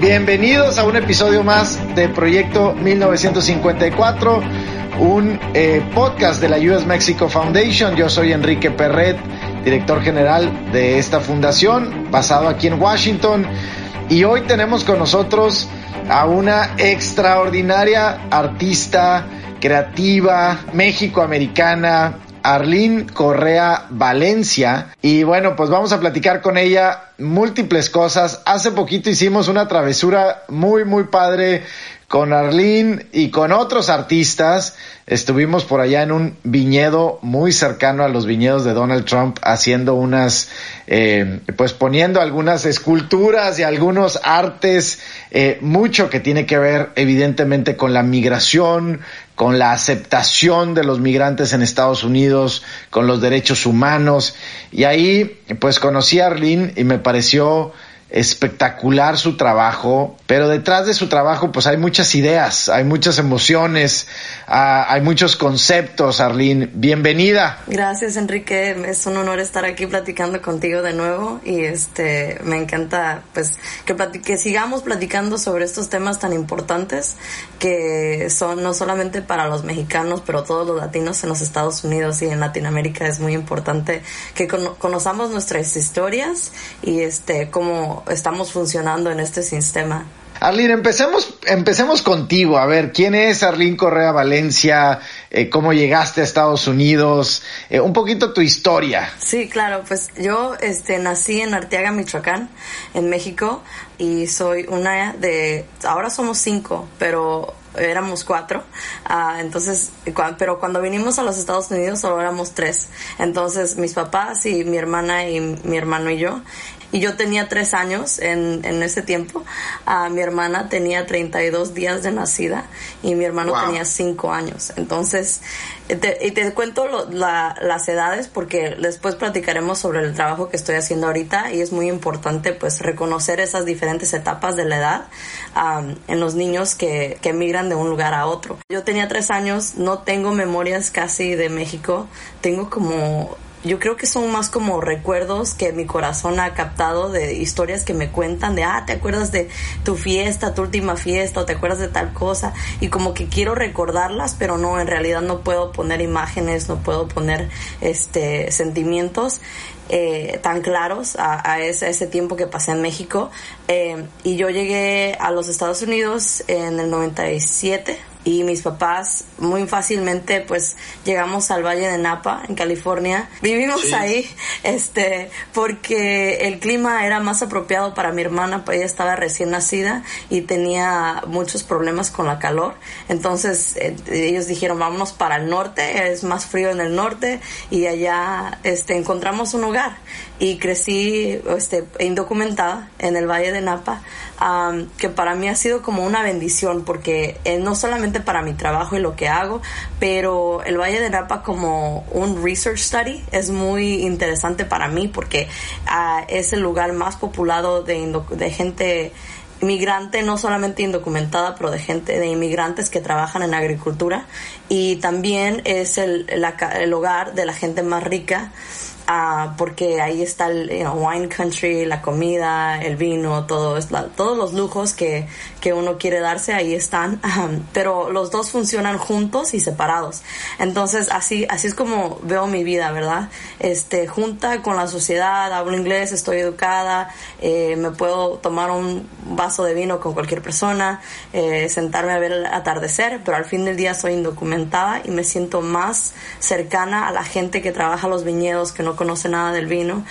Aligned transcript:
Bienvenidos 0.00 0.78
a 0.78 0.84
un 0.84 0.94
episodio 0.94 1.42
más 1.42 1.76
de 1.96 2.08
Proyecto 2.08 2.72
1954, 2.72 4.40
un 5.00 5.40
eh, 5.54 5.82
podcast 5.92 6.40
de 6.40 6.48
la 6.48 6.58
US 6.58 6.86
Mexico 6.86 7.28
Foundation. 7.28 7.96
Yo 7.96 8.08
soy 8.08 8.32
Enrique 8.32 8.70
Perret, 8.70 9.18
director 9.64 10.00
general 10.00 10.70
de 10.70 10.98
esta 11.00 11.18
fundación, 11.18 12.12
basado 12.12 12.46
aquí 12.46 12.68
en 12.68 12.80
Washington. 12.80 13.44
Y 14.08 14.22
hoy 14.22 14.42
tenemos 14.42 14.84
con 14.84 15.00
nosotros 15.00 15.68
a 16.08 16.26
una 16.26 16.76
extraordinaria 16.78 18.28
artista 18.30 19.26
creativa, 19.60 20.60
México-americana, 20.74 22.18
Arlene 22.42 23.06
Correa 23.06 23.86
Valencia. 23.90 24.94
Y 25.02 25.22
bueno, 25.22 25.56
pues 25.56 25.70
vamos 25.70 25.92
a 25.92 26.00
platicar 26.00 26.42
con 26.42 26.56
ella 26.56 27.12
múltiples 27.18 27.90
cosas. 27.90 28.42
Hace 28.44 28.70
poquito 28.70 29.10
hicimos 29.10 29.48
una 29.48 29.68
travesura 29.68 30.42
muy, 30.48 30.84
muy 30.84 31.04
padre 31.04 31.62
con 32.08 32.32
Arlene 32.32 33.06
y 33.12 33.30
con 33.30 33.52
otros 33.52 33.90
artistas. 33.90 34.76
Estuvimos 35.06 35.64
por 35.64 35.80
allá 35.80 36.02
en 36.02 36.10
un 36.12 36.36
viñedo 36.42 37.18
muy 37.20 37.52
cercano 37.52 38.02
a 38.02 38.08
los 38.08 38.24
viñedos 38.24 38.64
de 38.64 38.72
Donald 38.72 39.04
Trump 39.04 39.38
haciendo 39.42 39.94
unas, 39.94 40.48
eh, 40.86 41.40
pues 41.56 41.74
poniendo 41.74 42.20
algunas 42.22 42.64
esculturas 42.64 43.58
y 43.58 43.62
algunos 43.62 44.18
artes, 44.22 45.00
eh, 45.30 45.58
mucho 45.60 46.08
que 46.08 46.20
tiene 46.20 46.46
que 46.46 46.58
ver 46.58 46.90
evidentemente 46.96 47.76
con 47.76 47.92
la 47.92 48.02
migración, 48.02 49.00
con 49.38 49.56
la 49.60 49.70
aceptación 49.70 50.74
de 50.74 50.82
los 50.82 50.98
migrantes 50.98 51.52
en 51.52 51.62
Estados 51.62 52.02
Unidos, 52.02 52.64
con 52.90 53.06
los 53.06 53.20
derechos 53.20 53.66
humanos. 53.66 54.34
Y 54.72 54.82
ahí 54.82 55.40
pues 55.60 55.78
conocí 55.78 56.18
a 56.18 56.26
Arlene 56.26 56.72
y 56.74 56.82
me 56.82 56.98
pareció 56.98 57.72
espectacular 58.10 59.18
su 59.18 59.36
trabajo, 59.36 60.16
pero 60.26 60.48
detrás 60.48 60.86
de 60.86 60.94
su 60.94 61.08
trabajo 61.08 61.52
pues 61.52 61.66
hay 61.66 61.76
muchas 61.76 62.14
ideas, 62.14 62.68
hay 62.70 62.84
muchas 62.84 63.18
emociones, 63.18 64.06
uh, 64.48 64.84
hay 64.88 65.02
muchos 65.02 65.36
conceptos, 65.36 66.20
Arlene. 66.20 66.70
Bienvenida. 66.72 67.58
Gracias, 67.66 68.16
Enrique. 68.16 68.70
Es 68.88 69.06
un 69.06 69.18
honor 69.18 69.40
estar 69.40 69.64
aquí 69.66 69.86
platicando 69.86 70.40
contigo 70.40 70.80
de 70.80 70.94
nuevo 70.94 71.40
y 71.44 71.64
este 71.64 72.40
me 72.44 72.56
encanta 72.56 73.22
pues 73.34 73.58
que, 73.84 73.94
que 74.22 74.38
sigamos 74.38 74.82
platicando 74.82 75.36
sobre 75.36 75.66
estos 75.66 75.90
temas 75.90 76.18
tan 76.18 76.32
importantes 76.32 77.16
que 77.58 78.30
son 78.30 78.62
no 78.62 78.72
solamente 78.72 79.20
para 79.20 79.48
los 79.48 79.64
mexicanos, 79.64 80.22
pero 80.24 80.44
todos 80.44 80.66
los 80.66 80.78
latinos 80.78 81.22
en 81.24 81.28
los 81.28 81.42
Estados 81.42 81.84
Unidos 81.84 82.22
y 82.22 82.26
en 82.26 82.40
Latinoamérica 82.40 83.06
es 83.06 83.20
muy 83.20 83.34
importante 83.34 84.02
que 84.34 84.48
con 84.48 84.76
conozcamos 84.76 85.30
nuestras 85.30 85.76
historias 85.76 86.52
y 86.82 87.00
este 87.00 87.50
cómo 87.98 88.10
estamos 88.10 88.52
funcionando 88.52 89.10
en 89.10 89.20
este 89.20 89.42
sistema. 89.42 90.04
Arlene, 90.40 90.74
empecemos, 90.74 91.34
empecemos 91.46 92.00
contigo. 92.02 92.58
A 92.58 92.66
ver, 92.66 92.92
¿quién 92.92 93.16
es 93.16 93.42
Arlene 93.42 93.76
Correa 93.76 94.12
Valencia? 94.12 95.00
Eh, 95.30 95.50
¿Cómo 95.50 95.72
llegaste 95.72 96.20
a 96.20 96.24
Estados 96.24 96.68
Unidos? 96.68 97.42
Eh, 97.70 97.80
un 97.80 97.92
poquito 97.92 98.32
tu 98.32 98.40
historia. 98.40 99.10
Sí, 99.18 99.48
claro. 99.48 99.82
Pues 99.86 100.10
yo 100.16 100.54
este, 100.60 100.98
nací 101.00 101.40
en 101.40 101.54
Arteaga, 101.54 101.90
Michoacán, 101.90 102.50
en 102.94 103.10
México, 103.10 103.62
y 103.98 104.28
soy 104.28 104.66
una 104.68 105.12
de... 105.14 105.66
Ahora 105.82 106.08
somos 106.08 106.38
cinco, 106.38 106.86
pero 107.00 107.54
éramos 107.76 108.24
cuatro. 108.24 108.62
Uh, 109.08 109.40
entonces, 109.40 109.90
pero 110.38 110.58
cuando 110.58 110.80
vinimos 110.80 111.18
a 111.18 111.22
los 111.22 111.36
Estados 111.36 111.70
Unidos 111.70 112.00
solo 112.00 112.20
éramos 112.20 112.52
tres. 112.52 112.88
Entonces, 113.18 113.76
mis 113.76 113.94
papás 113.94 114.46
y 114.46 114.64
mi 114.64 114.76
hermana 114.76 115.28
y 115.28 115.40
mi 115.40 115.76
hermano 115.76 116.10
y 116.10 116.18
yo 116.18 116.40
y 116.92 117.00
yo 117.00 117.16
tenía 117.16 117.48
tres 117.48 117.74
años 117.74 118.18
en, 118.18 118.64
en 118.64 118.82
ese 118.82 119.02
tiempo. 119.02 119.44
Uh, 119.86 120.10
mi 120.10 120.20
hermana 120.20 120.68
tenía 120.68 121.06
32 121.06 121.74
días 121.74 122.02
de 122.02 122.12
nacida 122.12 122.64
y 123.02 123.14
mi 123.14 123.24
hermano 123.24 123.52
wow. 123.52 123.66
tenía 123.66 123.84
cinco 123.84 124.32
años. 124.32 124.72
Entonces, 124.76 125.40
te, 125.86 126.18
y 126.26 126.30
te 126.30 126.52
cuento 126.52 126.86
lo, 126.86 127.10
la, 127.10 127.56
las 127.60 127.88
edades 127.88 128.28
porque 128.28 128.76
después 128.80 129.16
platicaremos 129.16 129.78
sobre 129.78 130.00
el 130.00 130.14
trabajo 130.14 130.48
que 130.48 130.56
estoy 130.56 130.76
haciendo 130.76 131.06
ahorita 131.08 131.52
y 131.52 131.60
es 131.60 131.72
muy 131.72 131.88
importante 131.88 132.52
pues 132.52 132.80
reconocer 132.80 133.40
esas 133.40 133.64
diferentes 133.66 134.14
etapas 134.14 134.56
de 134.56 134.64
la 134.64 134.76
edad 134.78 135.08
um, 135.56 135.94
en 136.06 136.20
los 136.20 136.34
niños 136.34 136.74
que, 136.74 137.18
que 137.20 137.32
migran 137.32 137.68
de 137.68 137.74
un 137.74 137.90
lugar 137.90 138.14
a 138.14 138.26
otro. 138.26 138.58
Yo 138.70 138.82
tenía 138.82 139.08
tres 139.08 139.30
años, 139.30 139.74
no 139.76 139.98
tengo 139.98 140.32
memorias 140.32 140.90
casi 140.90 141.34
de 141.34 141.48
México, 141.48 142.06
tengo 142.40 142.70
como 142.70 143.36
yo 143.64 143.78
creo 143.78 143.96
que 143.96 144.06
son 144.06 144.30
más 144.30 144.50
como 144.50 144.80
recuerdos 144.80 145.54
que 145.54 145.72
mi 145.72 145.84
corazón 145.84 146.40
ha 146.40 146.54
captado 146.54 147.10
de 147.10 147.34
historias 147.34 147.84
que 147.84 147.94
me 147.94 148.10
cuentan 148.10 148.54
de, 148.54 148.64
ah, 148.64 148.84
te 148.86 148.92
acuerdas 148.92 149.32
de 149.32 149.48
tu 149.84 149.96
fiesta, 149.96 150.54
tu 150.54 150.62
última 150.62 150.96
fiesta, 150.96 151.40
o 151.40 151.44
te 151.44 151.54
acuerdas 151.54 151.78
de 151.78 151.88
tal 151.88 152.12
cosa, 152.12 152.54
y 152.80 152.88
como 152.88 153.14
que 153.14 153.26
quiero 153.26 153.54
recordarlas, 153.54 154.36
pero 154.38 154.58
no, 154.58 154.80
en 154.80 154.86
realidad 154.86 155.22
no 155.22 155.40
puedo 155.40 155.72
poner 155.72 156.00
imágenes, 156.00 156.68
no 156.68 156.76
puedo 156.76 157.08
poner 157.08 157.48
este 157.80 158.50
sentimientos. 158.52 159.40
Eh, 159.90 160.38
tan 160.42 160.60
claros 160.60 161.16
a, 161.18 161.60
ese, 161.60 161.88
ese, 161.88 162.06
tiempo 162.06 162.36
que 162.36 162.46
pasé 162.46 162.72
en 162.72 162.82
México. 162.82 163.30
Eh, 163.68 164.04
y 164.22 164.36
yo 164.36 164.50
llegué 164.50 165.16
a 165.18 165.30
los 165.30 165.48
Estados 165.48 165.80
Unidos 165.80 166.44
en 166.46 166.78
el 166.78 166.90
97 166.90 167.98
y 168.28 168.44
mis 168.44 168.60
papás 168.60 169.24
muy 169.38 169.66
fácilmente 169.66 170.42
pues 170.42 170.76
llegamos 171.06 171.50
al 171.50 171.64
Valle 171.64 171.88
de 171.88 171.96
Napa 171.96 172.42
en 172.46 172.56
California. 172.56 173.26
Vivimos 173.40 173.80
sí. 173.80 173.94
ahí 173.94 174.30
este 174.64 175.30
porque 175.54 176.46
el 176.46 176.58
clima 176.58 177.06
era 177.06 177.20
más 177.20 177.40
apropiado 177.40 177.94
para 177.94 178.12
mi 178.12 178.20
hermana 178.20 178.66
pues 178.66 178.76
ella 178.76 178.86
estaba 178.86 179.16
recién 179.16 179.50
nacida 179.50 180.02
y 180.28 180.42
tenía 180.42 181.22
muchos 181.26 181.62
problemas 181.62 182.10
con 182.10 182.26
la 182.26 182.38
calor. 182.38 182.74
Entonces 183.08 183.76
eh, 183.76 183.96
ellos 184.10 184.46
dijeron 184.46 184.78
vámonos 184.78 185.14
para 185.14 185.36
el 185.36 185.48
norte 185.48 186.12
es 186.12 186.22
más 186.22 186.44
frío 186.44 186.68
en 186.68 186.80
el 186.80 186.94
norte 186.94 187.40
y 187.70 187.86
allá 187.86 188.58
este 188.62 188.94
encontramos 188.94 189.54
un 189.54 189.64
hogar. 189.64 189.96
Y 190.38 190.58
crecí 190.58 191.40
este 191.56 191.86
indocumentada 191.98 192.90
en 192.98 193.16
el 193.16 193.26
Valle 193.26 193.52
de 193.52 193.62
Napa 193.62 194.02
um, 194.40 194.86
que 194.98 195.08
para 195.08 195.34
mí 195.34 195.48
ha 195.48 195.54
sido 195.54 195.80
como 195.82 196.04
una 196.04 196.22
bendición 196.22 196.84
porque 196.84 197.40
eh, 197.44 197.58
no 197.58 197.74
solamente 197.74 198.17
para 198.20 198.42
mi 198.42 198.54
trabajo 198.54 198.96
y 198.96 199.00
lo 199.00 199.16
que 199.16 199.28
hago, 199.28 199.60
pero 199.98 200.62
el 200.64 200.78
Valle 200.78 201.00
de 201.00 201.10
Napa 201.10 201.42
como 201.42 202.04
un 202.10 202.42
research 202.42 202.78
study 202.78 203.24
es 203.32 203.50
muy 203.50 204.02
interesante 204.02 204.64
para 204.64 204.88
mí 204.88 205.08
porque 205.08 205.48
uh, 205.86 206.24
es 206.28 206.52
el 206.52 206.60
lugar 206.60 206.92
más 206.92 207.16
poblado 207.16 207.82
de, 207.82 208.20
de 208.30 208.50
gente 208.50 209.12
inmigrante, 209.60 210.22
no 210.22 210.38
solamente 210.38 210.82
indocumentada, 210.82 211.54
pero 211.56 211.70
de 211.70 211.78
gente, 211.78 212.18
de 212.18 212.26
inmigrantes 212.28 212.90
que 212.90 213.00
trabajan 213.00 213.42
en 213.42 213.54
agricultura. 213.54 214.26
Y 214.68 214.96
también 214.96 215.62
es 215.64 215.98
el, 215.98 216.26
la, 216.36 216.50
el 216.78 216.92
hogar 216.92 217.34
de 217.34 217.44
la 217.44 217.52
gente 217.52 217.82
más 217.82 218.04
rica 218.04 218.52
uh, 219.08 219.56
porque 219.56 220.00
ahí 220.00 220.22
está 220.22 220.48
el 220.48 220.68
you 220.70 220.80
know, 220.80 221.08
wine 221.08 221.28
country, 221.28 221.84
la 221.84 222.02
comida, 222.02 222.80
el 222.80 222.96
vino, 222.96 223.46
todo, 223.46 223.78
todos 224.16 224.36
los 224.36 224.52
lujos 224.52 224.94
que, 224.94 225.26
que 225.60 225.72
uno 225.72 225.98
quiere 225.98 226.20
darse, 226.20 226.52
ahí 226.52 226.74
están, 226.74 227.20
pero 227.72 228.10
los 228.10 228.30
dos 228.30 228.50
funcionan 228.50 228.98
juntos 228.98 229.54
y 229.54 229.60
separados. 229.60 230.22
Entonces, 230.58 231.08
así, 231.10 231.46
así 231.48 231.66
es 231.66 231.74
como 231.74 232.18
veo 232.22 232.46
mi 232.46 232.64
vida, 232.64 232.90
¿verdad? 232.92 233.28
Este, 233.58 234.06
junta 234.06 234.62
con 234.62 234.76
la 234.76 234.86
sociedad, 234.86 235.52
hablo 235.52 235.76
inglés, 235.76 236.12
estoy 236.12 236.38
educada, 236.38 237.12
eh, 237.40 237.76
me 237.76 237.90
puedo 237.90 238.38
tomar 238.38 238.70
un 238.70 239.08
vaso 239.24 239.64
de 239.64 239.74
vino 239.74 240.00
con 240.00 240.14
cualquier 240.14 240.42
persona, 240.42 241.00
eh, 241.32 241.68
sentarme 241.68 242.12
a 242.12 242.18
ver 242.18 242.32
el 242.32 242.46
atardecer, 242.46 243.20
pero 243.24 243.36
al 243.36 243.44
fin 243.44 243.64
del 243.64 243.76
día 243.76 243.94
soy 243.94 244.12
indocumentada 244.14 245.02
y 245.04 245.10
me 245.10 245.24
siento 245.24 245.60
más 245.60 246.14
cercana 246.38 247.08
a 247.08 247.12
la 247.12 247.24
gente 247.24 247.62
que 247.62 247.72
trabaja 247.72 248.08
los 248.08 248.24
viñedos, 248.24 248.72
que 248.72 248.82
no 248.82 248.96
conoce 248.96 249.28
nada 249.28 249.52
del 249.52 249.66
vino. 249.66 250.04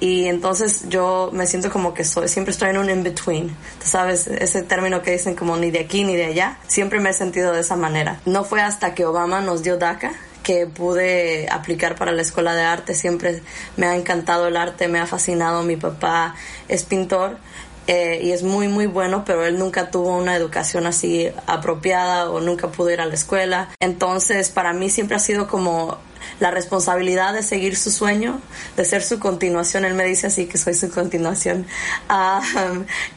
Y 0.00 0.26
entonces 0.26 0.88
yo 0.88 1.30
me 1.32 1.46
siento 1.46 1.70
como 1.70 1.92
que 1.92 2.04
soy, 2.04 2.28
siempre 2.28 2.52
estoy 2.52 2.70
en 2.70 2.78
un 2.78 2.88
in-between. 2.88 3.54
Sabes, 3.82 4.26
ese 4.26 4.62
término 4.62 5.02
que 5.02 5.12
dicen 5.12 5.34
como 5.34 5.56
ni 5.56 5.70
de 5.70 5.80
aquí 5.80 6.04
ni 6.04 6.16
de 6.16 6.26
allá. 6.26 6.58
Siempre 6.66 7.00
me 7.00 7.10
he 7.10 7.12
sentido 7.14 7.52
de 7.52 7.60
esa 7.60 7.76
manera. 7.76 8.20
No 8.24 8.44
fue 8.44 8.62
hasta 8.62 8.94
que 8.94 9.04
Obama 9.04 9.40
nos 9.40 9.62
dio 9.62 9.76
DACA 9.76 10.12
que 10.42 10.66
pude 10.66 11.48
aplicar 11.50 11.96
para 11.96 12.12
la 12.12 12.22
escuela 12.22 12.54
de 12.54 12.62
arte. 12.62 12.94
Siempre 12.94 13.42
me 13.76 13.86
ha 13.86 13.96
encantado 13.96 14.46
el 14.46 14.56
arte, 14.56 14.88
me 14.88 15.00
ha 15.00 15.06
fascinado. 15.06 15.62
Mi 15.62 15.76
papá 15.76 16.34
es 16.68 16.84
pintor. 16.84 17.38
Eh, 17.86 18.20
y 18.22 18.32
es 18.32 18.42
muy 18.42 18.66
muy 18.66 18.86
bueno, 18.86 19.24
pero 19.26 19.44
él 19.44 19.58
nunca 19.58 19.90
tuvo 19.90 20.16
una 20.16 20.34
educación 20.36 20.86
así 20.86 21.28
apropiada 21.46 22.30
o 22.30 22.40
nunca 22.40 22.68
pudo 22.68 22.90
ir 22.90 23.00
a 23.02 23.06
la 23.06 23.14
escuela. 23.14 23.68
Entonces, 23.78 24.48
para 24.48 24.72
mí 24.72 24.88
siempre 24.88 25.16
ha 25.16 25.20
sido 25.20 25.48
como 25.48 25.98
la 26.44 26.50
responsabilidad 26.50 27.32
de 27.32 27.42
seguir 27.42 27.74
su 27.74 27.90
sueño, 27.90 28.38
de 28.76 28.84
ser 28.84 29.02
su 29.02 29.18
continuación, 29.18 29.86
él 29.86 29.94
me 29.94 30.04
dice 30.04 30.26
así 30.26 30.44
que 30.44 30.58
soy 30.58 30.74
su 30.74 30.90
continuación, 30.90 31.66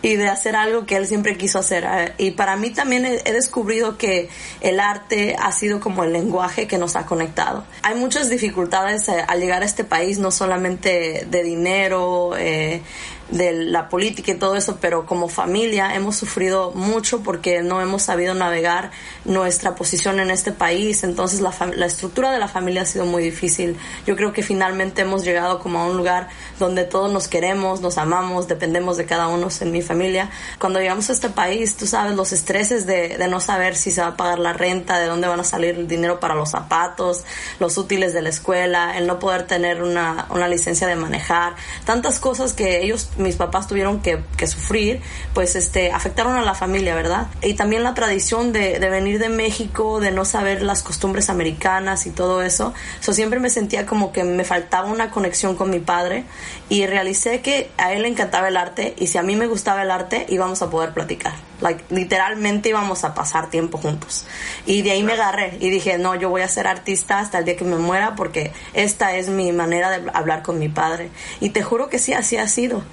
y 0.01 0.15
de 0.15 0.29
hacer 0.29 0.55
algo 0.55 0.85
que 0.85 0.95
él 0.95 1.07
siempre 1.07 1.35
quiso 1.35 1.59
hacer. 1.59 1.85
Ah, 1.85 2.13
y 2.17 2.31
para 2.31 2.55
mí 2.55 2.69
también 2.69 3.05
he, 3.05 3.33
descubrido 3.33 3.97
que 3.97 4.29
el 4.61 4.79
arte 4.79 5.35
ha 5.37 5.51
sido 5.51 5.81
como 5.81 6.05
el 6.05 6.13
lenguaje 6.13 6.67
que 6.67 6.77
nos 6.77 6.95
ha 6.95 7.05
conectado. 7.05 7.65
Hay 7.81 7.95
muchas 7.95 8.29
dificultades 8.29 9.09
eh, 9.09 9.25
al 9.27 9.41
llegar 9.41 9.61
a 9.61 9.65
este 9.65 9.83
país, 9.83 10.19
no 10.19 10.31
solamente 10.31 11.27
de 11.29 11.43
dinero, 11.43 12.31
eh, 12.37 12.81
de 13.29 13.53
la 13.53 13.89
política 13.89 14.31
y 14.31 14.35
todo 14.35 14.55
eso, 14.55 14.77
pero 14.79 15.05
como 15.05 15.27
familia 15.27 15.95
hemos 15.95 16.15
sufrido 16.15 16.71
mucho 16.71 17.21
porque 17.21 17.61
no 17.61 17.81
hemos 17.81 18.03
sabido 18.03 18.33
navegar 18.33 18.91
nuestra 19.25 19.75
posición 19.75 20.19
en 20.19 20.31
este 20.31 20.51
país, 20.51 21.03
entonces 21.03 21.41
la, 21.41 21.53
la, 21.75 21.85
estructura 21.85 22.31
de 22.31 22.39
la 22.39 22.47
familia 22.47 22.83
ha 22.83 22.85
sido 22.85 23.05
muy 23.05 23.23
difícil. 23.23 23.77
Yo 24.05 24.15
creo 24.15 24.33
que 24.33 24.43
finalmente 24.43 25.01
hemos 25.01 25.23
llegado 25.23 25.59
como 25.59 25.79
a 25.79 25.85
un 25.85 25.97
lugar 25.97 26.29
donde 26.59 26.83
todos 26.83 27.11
nos 27.11 27.27
queremos, 27.27 27.81
nos 27.81 27.97
amamos, 27.97 28.47
dependemos 28.47 28.97
de 28.97 29.05
cada 29.05 29.27
uno 29.27 29.47
en 29.59 29.71
mi 29.71 29.81
familia. 29.81 30.29
Cuando 30.59 30.79
llegamos 30.79 31.09
a 31.09 31.13
este 31.13 31.29
país, 31.29 31.75
tú 31.75 31.87
sabes, 31.87 32.15
los 32.15 32.31
estreses 32.31 32.85
de, 32.85 33.17
de 33.17 33.27
no 33.27 33.39
saber 33.39 33.75
si 33.75 33.91
se 33.91 34.01
va 34.01 34.07
a 34.07 34.17
pagar 34.17 34.39
la 34.39 34.53
renta, 34.53 34.99
de 34.99 35.07
dónde 35.07 35.27
van 35.27 35.39
a 35.39 35.43
salir 35.43 35.75
el 35.75 35.87
dinero 35.87 36.19
para 36.19 36.35
los 36.35 36.51
zapatos, 36.51 37.23
los 37.59 37.77
útiles 37.77 38.13
de 38.13 38.21
la 38.21 38.29
escuela, 38.29 38.97
el 38.97 39.07
no 39.07 39.19
poder 39.19 39.47
tener 39.47 39.83
una, 39.83 40.27
una 40.29 40.47
licencia 40.47 40.87
de 40.87 40.95
manejar, 40.95 41.55
tantas 41.85 42.19
cosas 42.19 42.53
que 42.53 42.81
ellos 42.81 43.09
mis 43.17 43.35
papás 43.35 43.67
tuvieron 43.67 44.01
que, 44.01 44.21
sufrir, 44.47 45.01
pues 45.33 45.55
este, 45.55 45.91
afectaron 45.91 46.35
a 46.35 46.41
la 46.41 46.53
familia, 46.53 46.95
¿verdad? 46.95 47.27
Y 47.41 47.53
también 47.53 47.83
la 47.83 47.93
tradición 47.93 48.53
de, 48.53 48.79
venir 48.79 49.19
de 49.19 49.29
México, 49.29 49.99
de 49.99 50.11
no 50.11 50.25
saber 50.25 50.61
las 50.61 50.83
costumbres 50.83 51.29
americanas 51.29 52.05
y 52.05 52.11
todo 52.11 52.41
eso. 52.41 52.73
So, 52.99 53.13
siempre 53.13 53.39
me 53.39 53.49
sentía 53.49 53.85
como 53.85 54.11
que 54.11 54.23
me 54.23 54.43
faltaba 54.43 54.89
una 54.89 55.11
conexión 55.11 55.55
con 55.55 55.69
mi 55.69 55.79
padre 55.79 56.23
y 56.69 56.85
realicé 56.85 57.41
que 57.41 57.69
a 57.77 57.93
él 57.93 58.03
le 58.03 58.07
encantaba 58.07 58.47
el 58.47 58.57
arte 58.57 58.95
y 58.97 59.07
si 59.07 59.17
a 59.17 59.23
mí 59.23 59.35
me 59.35 59.47
gustaba 59.47 59.81
el 59.81 59.91
arte 59.91 60.25
íbamos 60.29 60.61
a 60.61 60.69
poder 60.69 60.93
platicar. 60.93 61.46
Like, 61.61 61.83
literalmente 61.89 62.69
íbamos 62.69 63.03
a 63.03 63.13
pasar 63.13 63.49
tiempo 63.49 63.77
juntos. 63.77 64.25
Y 64.65 64.81
de 64.81 64.91
ahí 64.91 65.03
me 65.03 65.13
agarré 65.13 65.57
y 65.59 65.69
dije, 65.69 65.97
no, 65.97 66.15
yo 66.15 66.29
voy 66.29 66.41
a 66.41 66.47
ser 66.47 66.67
artista 66.67 67.19
hasta 67.19 67.39
el 67.39 67.45
día 67.45 67.55
que 67.55 67.65
me 67.65 67.77
muera 67.77 68.15
porque 68.15 68.51
esta 68.73 69.15
es 69.15 69.29
mi 69.29 69.51
manera 69.51 69.89
de 69.89 70.09
hablar 70.13 70.43
con 70.43 70.59
mi 70.59 70.69
padre. 70.69 71.09
Y 71.39 71.49
te 71.49 71.63
juro 71.63 71.89
que 71.89 71.99
sí, 71.99 72.13
así 72.13 72.37
ha 72.37 72.47
sido. 72.47 72.83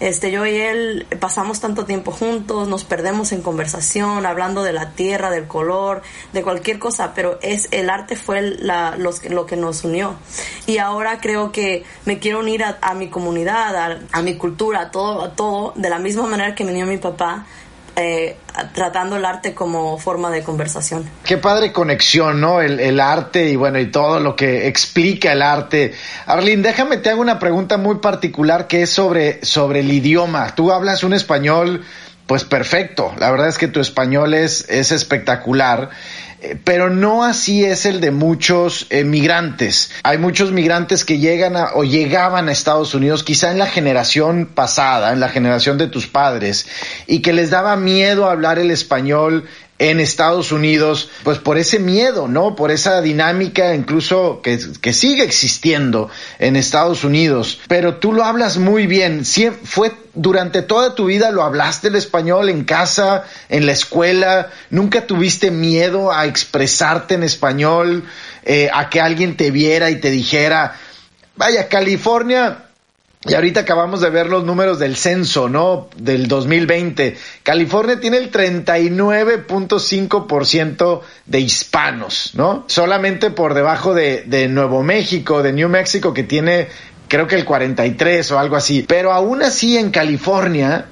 Este, 0.00 0.30
yo 0.30 0.44
y 0.44 0.56
él 0.56 1.06
pasamos 1.20 1.60
tanto 1.60 1.84
tiempo 1.84 2.10
juntos, 2.10 2.66
nos 2.68 2.84
perdemos 2.84 3.32
en 3.32 3.42
conversación, 3.42 4.26
hablando 4.26 4.62
de 4.62 4.72
la 4.72 4.90
tierra, 4.90 5.30
del 5.30 5.46
color, 5.46 6.02
de 6.32 6.42
cualquier 6.42 6.78
cosa, 6.78 7.14
pero 7.14 7.38
es 7.42 7.68
el 7.70 7.88
arte 7.90 8.16
fue 8.16 8.40
la, 8.42 8.96
lo 8.96 9.46
que 9.46 9.56
nos 9.56 9.84
unió. 9.84 10.16
Y 10.66 10.78
ahora 10.78 11.20
creo 11.20 11.52
que 11.52 11.84
me 12.04 12.18
quiero 12.18 12.40
unir 12.40 12.64
a, 12.64 12.94
mi 12.94 13.08
comunidad, 13.08 14.00
a, 14.10 14.22
mi 14.22 14.36
cultura, 14.36 14.80
a 14.80 14.90
todo, 14.90 15.22
a 15.22 15.36
todo, 15.36 15.72
de 15.76 15.90
la 15.90 15.98
misma 15.98 16.26
manera 16.26 16.54
que 16.54 16.64
me 16.64 16.72
unió 16.72 16.86
mi 16.86 16.98
papá 16.98 17.46
eh, 17.96 18.36
tratando 18.74 19.16
el 19.16 19.24
arte 19.24 19.54
como 19.54 19.98
forma 19.98 20.30
de 20.30 20.42
conversación. 20.42 21.08
Qué 21.24 21.38
padre 21.38 21.72
conexión, 21.72 22.40
¿no? 22.40 22.60
El, 22.60 22.98
arte 23.00 23.48
y 23.48 23.56
bueno, 23.56 23.78
y 23.78 23.90
todo 23.90 24.18
lo 24.18 24.34
que 24.34 24.66
explica 24.66 25.32
el 25.32 25.42
arte. 25.42 25.94
Arlene, 26.26 26.62
déjame 26.62 26.96
te 26.96 27.10
hago 27.10 27.20
una 27.20 27.38
pregunta 27.38 27.76
muy 27.76 27.96
particular 27.96 28.66
que 28.66 28.82
es 28.82 28.90
sobre, 28.90 29.44
sobre 29.44 29.80
el 29.80 29.92
idioma. 29.92 30.54
Tú 30.54 30.72
hablas 30.72 31.04
un 31.04 31.14
español, 31.14 31.84
pues 32.26 32.44
perfecto. 32.44 33.12
La 33.18 33.30
verdad 33.30 33.48
es 33.48 33.58
que 33.58 33.68
tu 33.68 33.80
español 33.80 34.34
es, 34.34 34.68
es 34.68 34.90
espectacular 34.90 35.90
pero 36.64 36.90
no 36.90 37.24
así 37.24 37.64
es 37.64 37.86
el 37.86 38.00
de 38.00 38.10
muchos 38.10 38.86
eh, 38.90 39.04
migrantes. 39.04 39.90
Hay 40.02 40.18
muchos 40.18 40.52
migrantes 40.52 41.04
que 41.04 41.18
llegan 41.18 41.56
a, 41.56 41.70
o 41.74 41.84
llegaban 41.84 42.48
a 42.48 42.52
Estados 42.52 42.94
Unidos 42.94 43.24
quizá 43.24 43.50
en 43.50 43.58
la 43.58 43.66
generación 43.66 44.46
pasada, 44.46 45.12
en 45.12 45.20
la 45.20 45.28
generación 45.28 45.78
de 45.78 45.86
tus 45.86 46.06
padres, 46.06 46.66
y 47.06 47.20
que 47.20 47.32
les 47.32 47.50
daba 47.50 47.76
miedo 47.76 48.28
hablar 48.28 48.58
el 48.58 48.70
español 48.70 49.44
en 49.78 49.98
Estados 49.98 50.52
Unidos, 50.52 51.10
pues 51.24 51.38
por 51.38 51.58
ese 51.58 51.78
miedo, 51.78 52.28
¿no? 52.28 52.54
Por 52.54 52.70
esa 52.70 53.00
dinámica 53.00 53.74
incluso 53.74 54.40
que, 54.42 54.58
que 54.80 54.92
sigue 54.92 55.24
existiendo 55.24 56.10
en 56.38 56.56
Estados 56.56 57.02
Unidos. 57.02 57.60
Pero 57.66 57.96
tú 57.96 58.12
lo 58.12 58.24
hablas 58.24 58.56
muy 58.58 58.86
bien. 58.86 59.24
fue 59.64 59.92
durante 60.14 60.62
toda 60.62 60.94
tu 60.94 61.06
vida 61.06 61.32
lo 61.32 61.42
hablaste 61.42 61.88
el 61.88 61.96
español 61.96 62.48
en 62.48 62.64
casa, 62.64 63.24
en 63.48 63.66
la 63.66 63.72
escuela. 63.72 64.50
Nunca 64.70 65.06
tuviste 65.06 65.50
miedo 65.50 66.12
a 66.12 66.26
expresarte 66.26 67.14
en 67.14 67.24
español, 67.24 68.04
eh, 68.44 68.70
a 68.72 68.88
que 68.90 69.00
alguien 69.00 69.36
te 69.36 69.50
viera 69.50 69.90
y 69.90 70.00
te 70.00 70.10
dijera, 70.10 70.76
vaya, 71.36 71.68
California 71.68 72.64
y 73.26 73.34
ahorita 73.34 73.60
acabamos 73.60 74.02
de 74.02 74.10
ver 74.10 74.28
los 74.28 74.44
números 74.44 74.78
del 74.78 74.96
censo, 74.96 75.48
¿no? 75.48 75.88
Del 75.96 76.28
2020. 76.28 77.16
California 77.42 77.98
tiene 77.98 78.18
el 78.18 78.30
39.5% 78.30 81.00
de 81.24 81.40
hispanos, 81.40 82.32
¿no? 82.34 82.64
Solamente 82.66 83.30
por 83.30 83.54
debajo 83.54 83.94
de, 83.94 84.24
de 84.26 84.48
Nuevo 84.48 84.82
México, 84.82 85.42
de 85.42 85.54
New 85.54 85.70
Mexico, 85.70 86.12
que 86.12 86.24
tiene 86.24 86.68
creo 87.08 87.26
que 87.26 87.36
el 87.36 87.46
43 87.46 88.30
o 88.32 88.38
algo 88.38 88.56
así. 88.56 88.84
Pero 88.86 89.12
aún 89.12 89.42
así 89.42 89.78
en 89.78 89.90
California 89.90 90.88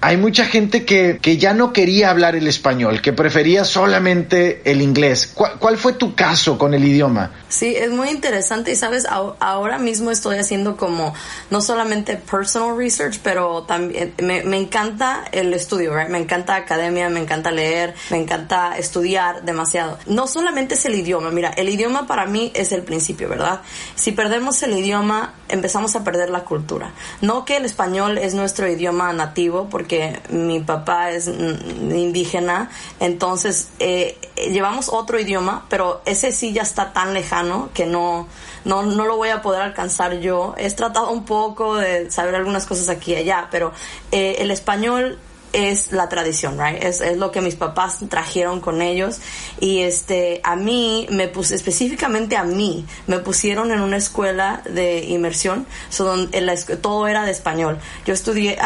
hay 0.00 0.16
mucha 0.16 0.44
gente 0.44 0.84
que, 0.84 1.18
que, 1.20 1.36
ya 1.36 1.54
no 1.54 1.72
quería 1.72 2.10
hablar 2.10 2.36
el 2.36 2.46
español, 2.46 3.00
que 3.00 3.12
prefería 3.12 3.64
solamente 3.64 4.60
el 4.64 4.82
inglés. 4.82 5.32
¿Cuál, 5.34 5.78
fue 5.78 5.94
tu 5.94 6.14
caso 6.14 6.58
con 6.58 6.74
el 6.74 6.84
idioma? 6.84 7.32
Sí, 7.48 7.74
es 7.76 7.90
muy 7.90 8.10
interesante 8.10 8.72
y 8.72 8.76
sabes, 8.76 9.06
ahora 9.06 9.78
mismo 9.78 10.10
estoy 10.10 10.38
haciendo 10.38 10.76
como 10.76 11.14
no 11.50 11.60
solamente 11.60 12.16
personal 12.16 12.76
research, 12.76 13.20
pero 13.22 13.62
también 13.62 14.14
me, 14.18 14.56
encanta 14.56 15.24
el 15.32 15.52
estudio, 15.54 15.92
me 16.08 16.18
encanta 16.18 16.56
academia, 16.56 17.08
me 17.08 17.20
encanta 17.20 17.50
leer, 17.50 17.94
me 18.10 18.18
encanta 18.18 18.76
estudiar 18.76 19.44
demasiado. 19.44 19.98
No 20.06 20.26
solamente 20.26 20.74
es 20.74 20.84
el 20.84 20.94
idioma, 20.94 21.30
mira, 21.30 21.50
el 21.50 21.68
idioma 21.68 22.06
para 22.06 22.26
mí 22.26 22.52
es 22.54 22.72
el 22.72 22.82
principio, 22.82 23.28
¿verdad? 23.28 23.60
Si 23.94 24.12
perdemos 24.12 24.62
el 24.62 24.76
idioma, 24.76 25.34
empezamos 25.48 25.96
a 25.96 26.04
perder 26.04 26.30
la 26.30 26.44
cultura. 26.44 26.92
No 27.20 27.44
que 27.44 27.56
el 27.56 27.64
español 27.64 28.18
es 28.18 28.34
nuestro 28.34 28.68
idioma 28.68 29.12
nativo, 29.12 29.68
porque 29.70 30.20
mi 30.30 30.60
papá 30.60 31.10
es 31.10 31.28
indígena, 31.28 32.70
entonces 33.00 33.68
eh, 33.78 34.18
llevamos 34.50 34.88
otro 34.88 35.18
idioma, 35.18 35.66
pero 35.68 36.02
ese 36.04 36.32
sí 36.32 36.52
ya 36.52 36.62
está 36.62 36.92
tan 36.92 37.14
lejano 37.14 37.70
que 37.74 37.86
no, 37.86 38.28
no, 38.64 38.82
no 38.82 39.04
lo 39.06 39.16
voy 39.16 39.30
a 39.30 39.42
poder 39.42 39.62
alcanzar 39.62 40.18
yo. 40.20 40.54
He 40.58 40.70
tratado 40.70 41.10
un 41.10 41.24
poco 41.24 41.76
de 41.76 42.10
saber 42.10 42.34
algunas 42.34 42.66
cosas 42.66 42.88
aquí 42.88 43.12
y 43.12 43.16
allá, 43.16 43.48
pero 43.50 43.72
eh, 44.12 44.36
el 44.40 44.50
español 44.50 45.18
es 45.56 45.90
la 45.90 46.08
tradición, 46.10 46.58
right? 46.58 46.82
Es, 46.84 47.00
es, 47.00 47.16
lo 47.16 47.32
que 47.32 47.40
mis 47.40 47.54
papás 47.54 48.00
trajeron 48.10 48.60
con 48.60 48.82
ellos. 48.82 49.20
Y 49.58 49.80
este, 49.80 50.42
a 50.44 50.54
mí, 50.54 51.06
me 51.10 51.28
puse, 51.28 51.54
específicamente 51.54 52.36
a 52.36 52.44
mí, 52.44 52.84
me 53.06 53.20
pusieron 53.20 53.72
en 53.72 53.80
una 53.80 53.96
escuela 53.96 54.60
de 54.68 55.04
inmersión, 55.04 55.66
so 55.88 56.04
donde 56.04 56.56
todo 56.76 57.08
era 57.08 57.24
de 57.24 57.32
español. 57.32 57.78
Yo 58.04 58.12
estudié, 58.12 58.58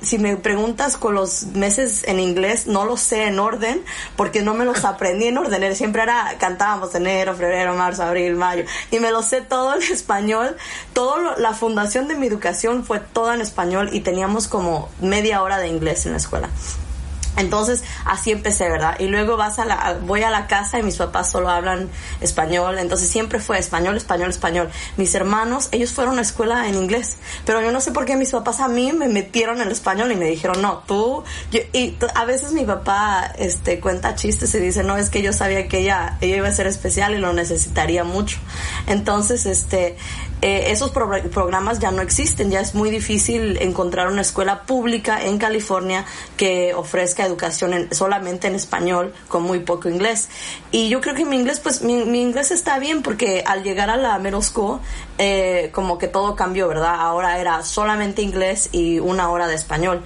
si 0.00 0.18
me 0.18 0.36
preguntas 0.38 0.96
con 0.96 1.14
los 1.14 1.44
meses 1.48 2.04
en 2.06 2.18
inglés, 2.18 2.66
no 2.66 2.86
los 2.86 3.00
sé 3.00 3.24
en 3.24 3.38
orden, 3.38 3.82
porque 4.16 4.40
no 4.40 4.54
me 4.54 4.64
los 4.64 4.86
aprendí 4.86 5.26
en 5.26 5.36
orden. 5.36 5.76
Siempre 5.76 6.02
era, 6.02 6.34
cantábamos 6.38 6.94
enero, 6.94 7.34
febrero, 7.34 7.74
marzo, 7.74 8.04
abril, 8.04 8.36
mayo, 8.36 8.64
y 8.90 9.00
me 9.00 9.10
lo 9.10 9.22
sé 9.22 9.42
todo 9.42 9.74
en 9.74 9.82
español. 9.92 10.56
Todo 10.94 11.36
la 11.36 11.52
fundación 11.52 12.08
de 12.08 12.14
mi 12.14 12.26
educación 12.26 12.84
fue 12.84 13.00
toda 13.00 13.34
en 13.34 13.42
español 13.42 13.90
y 13.92 14.00
teníamos 14.00 14.48
como 14.48 14.88
media 15.00 15.42
hora 15.42 15.58
de 15.58 15.68
inglés 15.68 16.06
en 16.06 16.12
la 16.12 16.18
escuela. 16.18 16.37
Entonces 17.38 17.84
así 18.04 18.32
empecé, 18.32 18.68
¿verdad? 18.68 18.96
Y 18.98 19.06
luego 19.06 19.36
vas 19.36 19.58
a 19.58 19.64
la, 19.64 19.98
voy 20.02 20.22
a 20.22 20.30
la 20.30 20.48
casa 20.48 20.78
y 20.80 20.82
mis 20.82 20.96
papás 20.96 21.30
solo 21.30 21.48
hablan 21.48 21.88
español, 22.20 22.78
entonces 22.78 23.08
siempre 23.08 23.38
fue 23.38 23.58
español, 23.58 23.96
español, 23.96 24.30
español. 24.30 24.70
Mis 24.96 25.14
hermanos, 25.14 25.68
ellos 25.70 25.92
fueron 25.92 26.18
a 26.18 26.22
escuela 26.22 26.68
en 26.68 26.74
inglés, 26.74 27.16
pero 27.44 27.62
yo 27.62 27.70
no 27.70 27.80
sé 27.80 27.92
por 27.92 28.06
qué 28.06 28.16
mis 28.16 28.32
papás 28.32 28.58
a 28.58 28.66
mí 28.66 28.92
me 28.92 29.08
metieron 29.08 29.60
el 29.60 29.70
español 29.70 30.10
y 30.10 30.16
me 30.16 30.26
dijeron, 30.26 30.60
no, 30.60 30.82
tú, 30.86 31.22
y 31.52 31.96
a 32.14 32.24
veces 32.24 32.52
mi 32.52 32.64
papá 32.64 33.32
este, 33.38 33.78
cuenta 33.78 34.16
chistes 34.16 34.52
y 34.56 34.58
dice, 34.58 34.82
no, 34.82 34.96
es 34.96 35.08
que 35.08 35.22
yo 35.22 35.32
sabía 35.32 35.68
que 35.68 35.78
ella, 35.78 36.18
ella 36.20 36.36
iba 36.36 36.48
a 36.48 36.52
ser 36.52 36.66
especial 36.66 37.14
y 37.14 37.18
lo 37.18 37.32
necesitaría 37.32 38.02
mucho. 38.02 38.38
Entonces, 38.88 39.46
este, 39.46 39.96
eh, 40.40 40.70
esos 40.70 40.90
programas 40.90 41.80
ya 41.80 41.90
no 41.90 42.00
existen, 42.00 42.50
ya 42.50 42.60
es 42.60 42.74
muy 42.74 42.90
difícil 42.90 43.56
encontrar 43.60 44.08
una 44.08 44.20
escuela 44.20 44.62
pública 44.62 45.24
en 45.24 45.38
California 45.38 46.04
que 46.36 46.74
ofrezca 46.74 47.26
educación 47.26 47.88
solamente 47.90 48.46
en 48.46 48.54
español 48.54 49.12
con 49.28 49.42
muy 49.42 49.60
poco 49.60 49.88
inglés. 49.88 50.28
Y 50.70 50.88
yo 50.90 51.00
creo 51.00 51.14
que 51.14 51.24
mi 51.24 51.36
inglés, 51.36 51.58
pues 51.58 51.82
mi, 51.82 51.94
inglés 52.20 52.52
está 52.52 52.78
bien 52.78 53.02
porque 53.02 53.42
al 53.44 53.64
llegar 53.64 53.90
a 53.90 53.96
la 53.96 54.18
middle 54.18 54.42
school, 54.42 54.78
eh, 55.18 55.70
como 55.72 55.98
que 55.98 56.06
todo 56.06 56.36
cambió, 56.36 56.68
¿verdad? 56.68 56.94
Ahora 57.00 57.40
era 57.40 57.64
solamente 57.64 58.22
inglés 58.22 58.68
y 58.70 59.00
una 59.00 59.30
hora 59.30 59.48
de 59.48 59.56
español. 59.56 60.04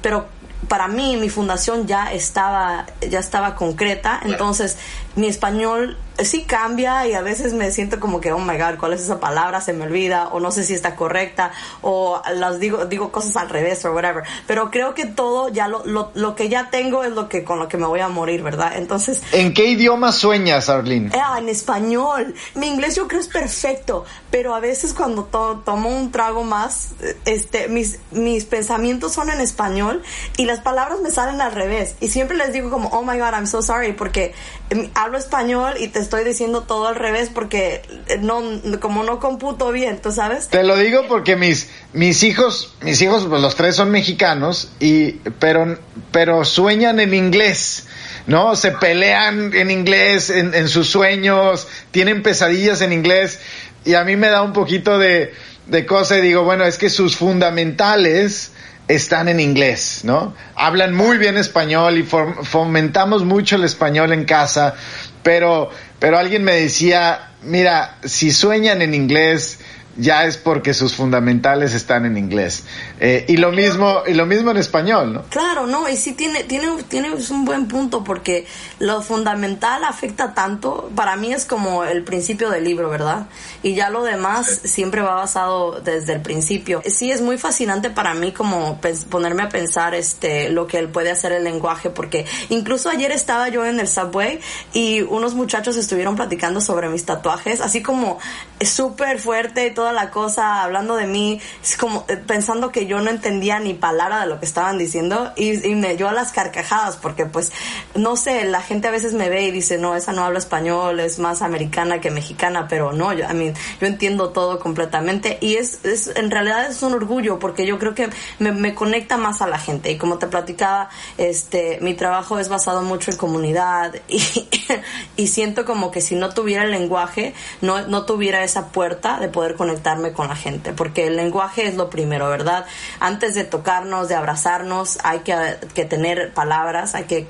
pero 0.00 0.26
para 0.68 0.88
mí 0.88 1.16
mi 1.16 1.28
fundación 1.28 1.86
ya 1.86 2.12
estaba 2.12 2.86
ya 3.08 3.20
estaba 3.20 3.54
concreta 3.54 4.20
entonces 4.24 4.78
mi 5.16 5.26
español 5.28 5.96
sí 6.24 6.44
cambia 6.44 7.06
y 7.06 7.12
a 7.12 7.20
veces 7.20 7.52
me 7.52 7.70
siento 7.70 8.00
como 8.00 8.20
que, 8.20 8.32
oh 8.32 8.38
my 8.38 8.56
god, 8.56 8.78
¿cuál 8.78 8.92
es 8.92 9.02
esa 9.02 9.20
palabra? 9.20 9.60
Se 9.60 9.72
me 9.72 9.84
olvida 9.84 10.28
o 10.28 10.40
no 10.40 10.50
sé 10.50 10.64
si 10.64 10.74
está 10.74 10.96
correcta 10.96 11.52
o 11.82 12.22
las 12.34 12.58
digo, 12.58 12.86
digo 12.86 13.12
cosas 13.12 13.36
al 13.36 13.48
revés 13.48 13.84
o 13.84 13.92
whatever. 13.92 14.24
Pero 14.46 14.70
creo 14.70 14.94
que 14.94 15.06
todo 15.06 15.48
ya 15.48 15.68
lo, 15.68 15.84
lo, 15.84 16.10
lo, 16.14 16.34
que 16.34 16.48
ya 16.48 16.70
tengo 16.70 17.04
es 17.04 17.12
lo 17.12 17.28
que 17.28 17.44
con 17.44 17.58
lo 17.58 17.68
que 17.68 17.76
me 17.76 17.86
voy 17.86 18.00
a 18.00 18.08
morir, 18.08 18.42
¿verdad? 18.42 18.76
Entonces. 18.76 19.22
¿En 19.32 19.52
qué 19.52 19.66
idioma 19.66 20.12
sueñas, 20.12 20.68
Arlene? 20.68 21.10
Ah, 21.14 21.38
en 21.38 21.48
español. 21.48 22.34
Mi 22.54 22.68
inglés 22.68 22.96
yo 22.96 23.08
creo 23.08 23.20
es 23.20 23.28
perfecto, 23.28 24.04
pero 24.30 24.54
a 24.54 24.60
veces 24.60 24.94
cuando 24.94 25.24
tomo 25.24 25.88
un 25.88 26.12
trago 26.12 26.44
más, 26.44 26.90
este, 27.24 27.68
mis, 27.68 27.98
mis 28.10 28.44
pensamientos 28.44 29.12
son 29.12 29.30
en 29.30 29.40
español 29.40 30.02
y 30.36 30.44
las 30.44 30.60
palabras 30.60 31.00
me 31.00 31.10
salen 31.10 31.40
al 31.40 31.52
revés. 31.52 31.96
Y 32.00 32.08
siempre 32.08 32.36
les 32.36 32.52
digo 32.52 32.70
como, 32.70 32.88
oh 32.90 33.02
my 33.02 33.18
god, 33.18 33.32
I'm 33.32 33.46
so 33.46 33.62
sorry, 33.62 33.92
porque 33.92 34.34
em, 34.70 34.90
hablo 35.06 35.18
español 35.18 35.74
y 35.78 35.88
te 35.88 36.00
estoy 36.00 36.24
diciendo 36.24 36.62
todo 36.62 36.88
al 36.88 36.96
revés 36.96 37.30
porque 37.32 37.82
no, 38.20 38.42
como 38.80 39.04
no 39.04 39.20
computo 39.20 39.70
bien, 39.70 40.00
¿tú 40.02 40.10
sabes? 40.10 40.48
Te 40.48 40.64
lo 40.64 40.76
digo 40.76 41.06
porque 41.08 41.36
mis, 41.36 41.70
mis 41.92 42.24
hijos, 42.24 42.74
mis 42.82 43.00
hijos, 43.02 43.24
pues 43.28 43.40
los 43.40 43.54
tres 43.54 43.76
son 43.76 43.90
mexicanos 43.92 44.72
y, 44.80 45.12
pero, 45.38 45.78
pero 46.10 46.44
sueñan 46.44 46.98
en 47.00 47.14
inglés. 47.14 47.86
¿no? 48.26 48.56
Se 48.56 48.72
pelean 48.72 49.54
en 49.54 49.70
inglés 49.70 50.30
en, 50.30 50.52
en, 50.52 50.68
sus 50.68 50.88
sueños, 50.88 51.68
tienen 51.92 52.24
pesadillas 52.24 52.80
en 52.80 52.92
inglés 52.92 53.38
y 53.84 53.94
a 53.94 54.02
mí 54.02 54.16
me 54.16 54.26
da 54.26 54.42
un 54.42 54.52
poquito 54.52 54.98
de, 54.98 55.32
de 55.66 55.86
cosa 55.86 56.18
y 56.18 56.22
digo, 56.22 56.42
bueno, 56.42 56.64
es 56.64 56.78
que 56.78 56.90
sus 56.90 57.16
fundamentales 57.16 58.50
están 58.88 59.28
en 59.28 59.40
inglés, 59.40 60.00
¿no? 60.04 60.34
Hablan 60.54 60.94
muy 60.94 61.18
bien 61.18 61.36
español 61.36 61.98
y 61.98 62.02
fomentamos 62.02 63.24
mucho 63.24 63.56
el 63.56 63.64
español 63.64 64.12
en 64.12 64.24
casa, 64.24 64.74
pero, 65.22 65.70
pero 65.98 66.18
alguien 66.18 66.44
me 66.44 66.54
decía, 66.54 67.30
mira, 67.42 67.98
si 68.04 68.30
sueñan 68.30 68.82
en 68.82 68.94
inglés, 68.94 69.58
ya 69.96 70.24
es 70.24 70.36
porque 70.36 70.74
sus 70.74 70.94
fundamentales 70.94 71.74
están 71.74 72.04
en 72.06 72.16
inglés. 72.16 72.64
Eh, 73.00 73.24
y 73.28 73.36
lo 73.36 73.52
mismo, 73.52 74.02
y 74.06 74.14
lo 74.14 74.26
mismo 74.26 74.50
en 74.50 74.56
español, 74.56 75.12
¿no? 75.12 75.22
Claro, 75.24 75.66
no, 75.66 75.88
y 75.88 75.96
sí 75.96 76.12
tiene, 76.12 76.44
tiene, 76.44 76.68
tiene 76.88 77.10
un 77.30 77.44
buen 77.44 77.68
punto 77.68 78.04
porque 78.04 78.46
lo 78.78 79.02
fundamental 79.02 79.84
afecta 79.84 80.34
tanto, 80.34 80.90
para 80.94 81.16
mí 81.16 81.32
es 81.32 81.44
como 81.44 81.84
el 81.84 82.04
principio 82.04 82.50
del 82.50 82.64
libro, 82.64 82.88
¿verdad? 82.90 83.26
Y 83.62 83.74
ya 83.74 83.90
lo 83.90 84.02
demás 84.02 84.46
siempre 84.64 85.02
va 85.02 85.14
basado 85.14 85.80
desde 85.80 86.14
el 86.14 86.22
principio. 86.22 86.82
Sí, 86.86 87.10
es 87.10 87.20
muy 87.20 87.38
fascinante 87.38 87.90
para 87.90 88.14
mí 88.14 88.32
como 88.32 88.80
ponerme 89.10 89.44
a 89.44 89.48
pensar 89.48 89.94
este 89.94 90.50
lo 90.50 90.66
que 90.66 90.78
él 90.78 90.88
puede 90.88 91.10
hacer 91.10 91.32
el 91.32 91.44
lenguaje, 91.44 91.90
porque 91.90 92.26
incluso 92.48 92.90
ayer 92.90 93.12
estaba 93.12 93.48
yo 93.48 93.64
en 93.64 93.80
el 93.80 93.88
subway 93.88 94.40
y 94.72 95.02
unos 95.02 95.34
muchachos 95.34 95.76
estuvieron 95.76 96.16
platicando 96.16 96.60
sobre 96.60 96.88
mis 96.88 97.04
tatuajes, 97.04 97.60
así 97.60 97.82
como 97.82 98.18
súper 98.60 99.18
fuerte 99.18 99.66
y 99.66 99.74
todo 99.74 99.85
la 99.92 100.10
cosa, 100.10 100.62
hablando 100.62 100.96
de 100.96 101.06
mí, 101.06 101.40
es 101.62 101.76
como 101.76 102.04
eh, 102.08 102.16
pensando 102.16 102.72
que 102.72 102.86
yo 102.86 103.00
no 103.00 103.10
entendía 103.10 103.58
ni 103.58 103.74
palabra 103.74 104.20
de 104.20 104.26
lo 104.26 104.40
que 104.40 104.46
estaban 104.46 104.78
diciendo 104.78 105.32
y, 105.36 105.56
me 105.76 105.96
dio 105.96 106.08
a 106.08 106.12
las 106.12 106.32
carcajadas 106.32 106.96
porque 106.96 107.26
pues, 107.26 107.52
no 107.94 108.16
sé, 108.16 108.44
la 108.44 108.62
gente 108.62 108.88
a 108.88 108.90
veces 108.90 109.12
me 109.12 109.28
ve 109.28 109.44
y 109.44 109.50
dice, 109.50 109.78
no, 109.78 109.94
esa 109.94 110.12
no 110.12 110.24
habla 110.24 110.38
español, 110.38 111.00
es 111.00 111.18
más 111.18 111.42
americana 111.42 112.00
que 112.00 112.10
mexicana, 112.10 112.66
pero 112.68 112.92
no, 112.92 113.12
yo, 113.12 113.28
a 113.28 113.32
mí, 113.32 113.52
yo 113.80 113.86
entiendo 113.86 114.30
todo 114.30 114.58
completamente 114.58 115.38
y 115.40 115.56
es, 115.56 115.84
es, 115.84 116.12
en 116.16 116.30
realidad 116.30 116.70
es 116.70 116.82
un 116.82 116.94
orgullo 116.94 117.38
porque 117.38 117.66
yo 117.66 117.78
creo 117.78 117.94
que 117.94 118.08
me, 118.38 118.52
me 118.52 118.74
conecta 118.74 119.16
más 119.16 119.42
a 119.42 119.46
la 119.46 119.58
gente 119.58 119.90
y 119.90 119.98
como 119.98 120.18
te 120.18 120.26
platicaba, 120.26 120.88
este, 121.18 121.78
mi 121.80 121.94
trabajo 121.94 122.38
es 122.38 122.48
basado 122.48 122.82
mucho 122.82 123.10
en 123.10 123.16
comunidad 123.16 123.94
y, 124.08 124.22
y 125.16 125.26
siento 125.28 125.64
como 125.64 125.90
que 125.90 126.00
si 126.00 126.14
no 126.14 126.30
tuviera 126.30 126.64
el 126.64 126.70
lenguaje, 126.70 127.34
no, 127.60 127.86
no 127.86 128.04
tuviera 128.04 128.44
esa 128.44 128.68
puerta 128.68 129.18
de 129.20 129.28
poder 129.28 129.54
conectar 129.54 129.75
con 130.14 130.28
la 130.28 130.36
gente, 130.36 130.72
porque 130.72 131.06
el 131.06 131.16
lenguaje 131.16 131.66
es 131.66 131.76
lo 131.76 131.90
primero, 131.90 132.28
¿verdad? 132.28 132.66
Antes 133.00 133.34
de 133.34 133.44
tocarnos, 133.44 134.08
de 134.08 134.14
abrazarnos, 134.14 134.98
hay 135.02 135.20
que, 135.20 135.84
tener 135.84 136.32
palabras, 136.32 136.94
hay 136.94 137.04
que 137.04 137.26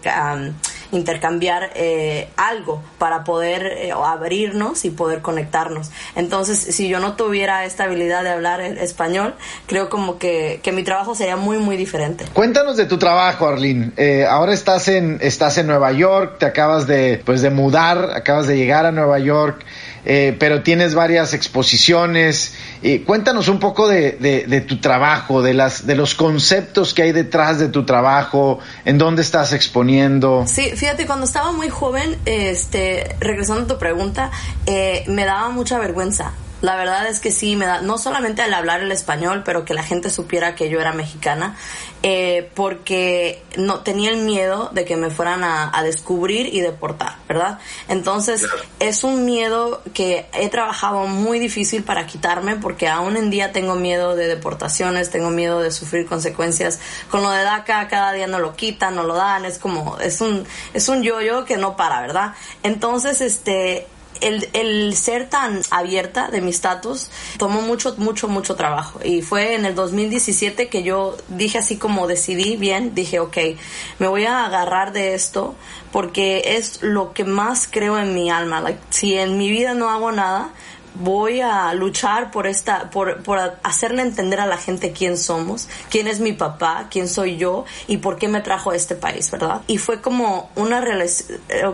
intercambiar 0.92 1.70
eh, 1.74 2.28
algo 2.36 2.82
para 2.98 3.24
poder 3.24 3.66
eh, 3.66 3.92
abrirnos 3.92 4.84
y 4.84 4.90
poder 4.90 5.20
conectarnos. 5.20 5.90
Entonces, 6.14 6.58
si 6.58 6.88
yo 6.88 7.00
no 7.00 7.14
tuviera 7.14 7.64
esta 7.64 7.84
habilidad 7.84 8.22
de 8.22 8.30
hablar 8.30 8.60
español, 8.60 9.34
creo 9.66 9.88
como 9.88 10.18
que, 10.18 10.60
que 10.62 10.72
mi 10.72 10.82
trabajo 10.82 11.14
sería 11.14 11.36
muy, 11.36 11.58
muy 11.58 11.76
diferente. 11.76 12.24
Cuéntanos 12.32 12.76
de 12.76 12.86
tu 12.86 12.98
trabajo, 12.98 13.48
Arlene. 13.48 13.92
Eh, 13.96 14.24
ahora 14.26 14.52
estás 14.52 14.88
en, 14.88 15.18
estás 15.20 15.58
en 15.58 15.66
Nueva 15.66 15.92
York, 15.92 16.36
te 16.38 16.46
acabas 16.46 16.86
de, 16.86 17.22
pues, 17.24 17.42
de 17.42 17.50
mudar, 17.50 18.10
acabas 18.14 18.46
de 18.46 18.56
llegar 18.56 18.86
a 18.86 18.92
Nueva 18.92 19.18
York. 19.18 19.64
Eh, 20.08 20.36
pero 20.38 20.62
tienes 20.62 20.94
varias 20.94 21.34
exposiciones. 21.34 22.54
y 22.80 23.00
cuéntanos 23.00 23.48
un 23.48 23.58
poco 23.58 23.88
de, 23.88 24.12
de, 24.12 24.60
tu 24.60 24.80
trabajo, 24.80 25.42
de, 25.42 25.52
las, 25.52 25.84
de 25.84 25.96
los 25.96 26.14
conceptos 26.14 26.94
que 26.94 27.02
hay 27.02 27.12
detrás 27.12 27.58
de 27.58 27.68
tu 27.68 27.84
trabajo, 27.84 28.60
en 28.84 28.98
dónde 28.98 29.22
estás 29.22 29.52
exponiendo. 29.52 30.44
Sí, 30.46 30.70
fíjate, 30.76 31.06
cuando 31.06 31.26
estaba 31.26 31.50
muy 31.50 31.68
joven, 31.68 32.16
este, 32.24 33.16
regresando 33.18 33.62
a 33.62 33.66
tu 33.66 33.78
pregunta, 33.78 34.30
eh, 34.66 35.02
me 35.08 35.24
daba 35.24 35.48
mucha 35.48 35.78
vergüenza 35.78 36.32
la 36.62 36.76
verdad 36.76 37.06
es 37.06 37.20
que 37.20 37.30
sí, 37.32 37.54
me 37.54 37.66
da, 37.66 37.82
no 37.82 37.98
solamente 37.98 38.42
al 38.42 38.54
hablar 38.54 38.80
el 38.80 38.90
español, 38.90 39.42
pero 39.44 39.64
que 39.64 39.74
la 39.74 39.82
gente 39.82 40.08
supiera 40.08 40.54
que 40.54 40.70
yo 40.70 40.80
era 40.80 40.92
mexicana, 40.92 41.56
eh, 42.02 42.50
porque 42.54 43.42
no 43.56 43.80
tenía 43.80 44.10
el 44.10 44.18
miedo 44.18 44.70
de 44.72 44.84
que 44.84 44.96
me 44.96 45.10
fueran 45.10 45.44
a, 45.44 45.82
descubrir 45.82 46.52
y 46.52 46.60
deportar, 46.60 47.16
¿verdad? 47.28 47.58
Entonces 47.88 48.46
es 48.80 49.04
un 49.04 49.24
miedo 49.24 49.82
que 49.94 50.26
he 50.32 50.48
trabajado 50.48 51.06
muy 51.06 51.38
difícil 51.38 51.84
para 51.84 52.06
quitarme, 52.06 52.56
porque 52.56 52.88
aún 52.88 53.16
en 53.16 53.30
día 53.30 53.52
tengo 53.52 53.74
miedo 53.74 54.16
de 54.16 54.26
deportaciones, 54.26 55.10
tengo 55.10 55.30
miedo 55.30 55.60
de 55.60 55.70
sufrir 55.70 56.06
consecuencias. 56.06 56.80
Con 57.10 57.22
lo 57.22 57.30
de 57.30 57.44
DACA 57.44 57.86
cada 57.88 58.12
día 58.12 58.26
no 58.26 58.38
lo 58.38 58.56
quitan, 58.56 58.96
no 58.96 59.02
lo 59.02 59.14
dan, 59.14 59.44
es 59.44 59.58
como, 59.58 59.98
es 59.98 60.20
un, 60.20 60.44
es 60.74 60.88
un 60.88 61.02
yo-yo 61.02 61.44
que 61.44 61.56
no 61.56 61.76
para, 61.76 62.00
¿verdad? 62.00 62.34
Entonces, 62.62 63.20
este, 63.20 63.86
el, 64.20 64.48
el, 64.52 64.94
ser 64.96 65.28
tan 65.28 65.62
abierta 65.70 66.28
de 66.28 66.40
mi 66.40 66.50
estatus 66.50 67.08
tomó 67.38 67.62
mucho, 67.62 67.94
mucho, 67.98 68.28
mucho 68.28 68.54
trabajo. 68.56 69.00
Y 69.04 69.22
fue 69.22 69.54
en 69.54 69.64
el 69.64 69.74
2017 69.74 70.68
que 70.68 70.82
yo 70.82 71.16
dije 71.28 71.58
así 71.58 71.76
como 71.76 72.06
decidí 72.06 72.56
bien, 72.56 72.94
dije, 72.94 73.20
ok, 73.20 73.36
me 73.98 74.08
voy 74.08 74.24
a 74.24 74.44
agarrar 74.44 74.92
de 74.92 75.14
esto 75.14 75.54
porque 75.92 76.56
es 76.56 76.82
lo 76.82 77.12
que 77.12 77.24
más 77.24 77.68
creo 77.70 77.98
en 77.98 78.14
mi 78.14 78.30
alma. 78.30 78.64
si 78.90 79.14
en 79.14 79.38
mi 79.38 79.50
vida 79.50 79.74
no 79.74 79.90
hago 79.90 80.12
nada, 80.12 80.50
voy 80.98 81.40
a 81.40 81.72
luchar 81.74 82.30
por 82.30 82.46
esta, 82.46 82.90
por, 82.90 83.22
por 83.22 83.38
hacerle 83.62 84.02
entender 84.02 84.40
a 84.40 84.46
la 84.46 84.56
gente 84.56 84.92
quién 84.92 85.18
somos, 85.18 85.68
quién 85.90 86.08
es 86.08 86.20
mi 86.20 86.32
papá, 86.32 86.86
quién 86.90 87.08
soy 87.08 87.36
yo 87.36 87.64
y 87.86 87.98
por 87.98 88.18
qué 88.18 88.28
me 88.28 88.40
trajo 88.40 88.70
a 88.70 88.76
este 88.76 88.94
país, 88.94 89.30
¿verdad? 89.30 89.62
Y 89.66 89.78
fue 89.78 90.00
como 90.00 90.50
una 90.54 90.82
eh, 90.86 91.08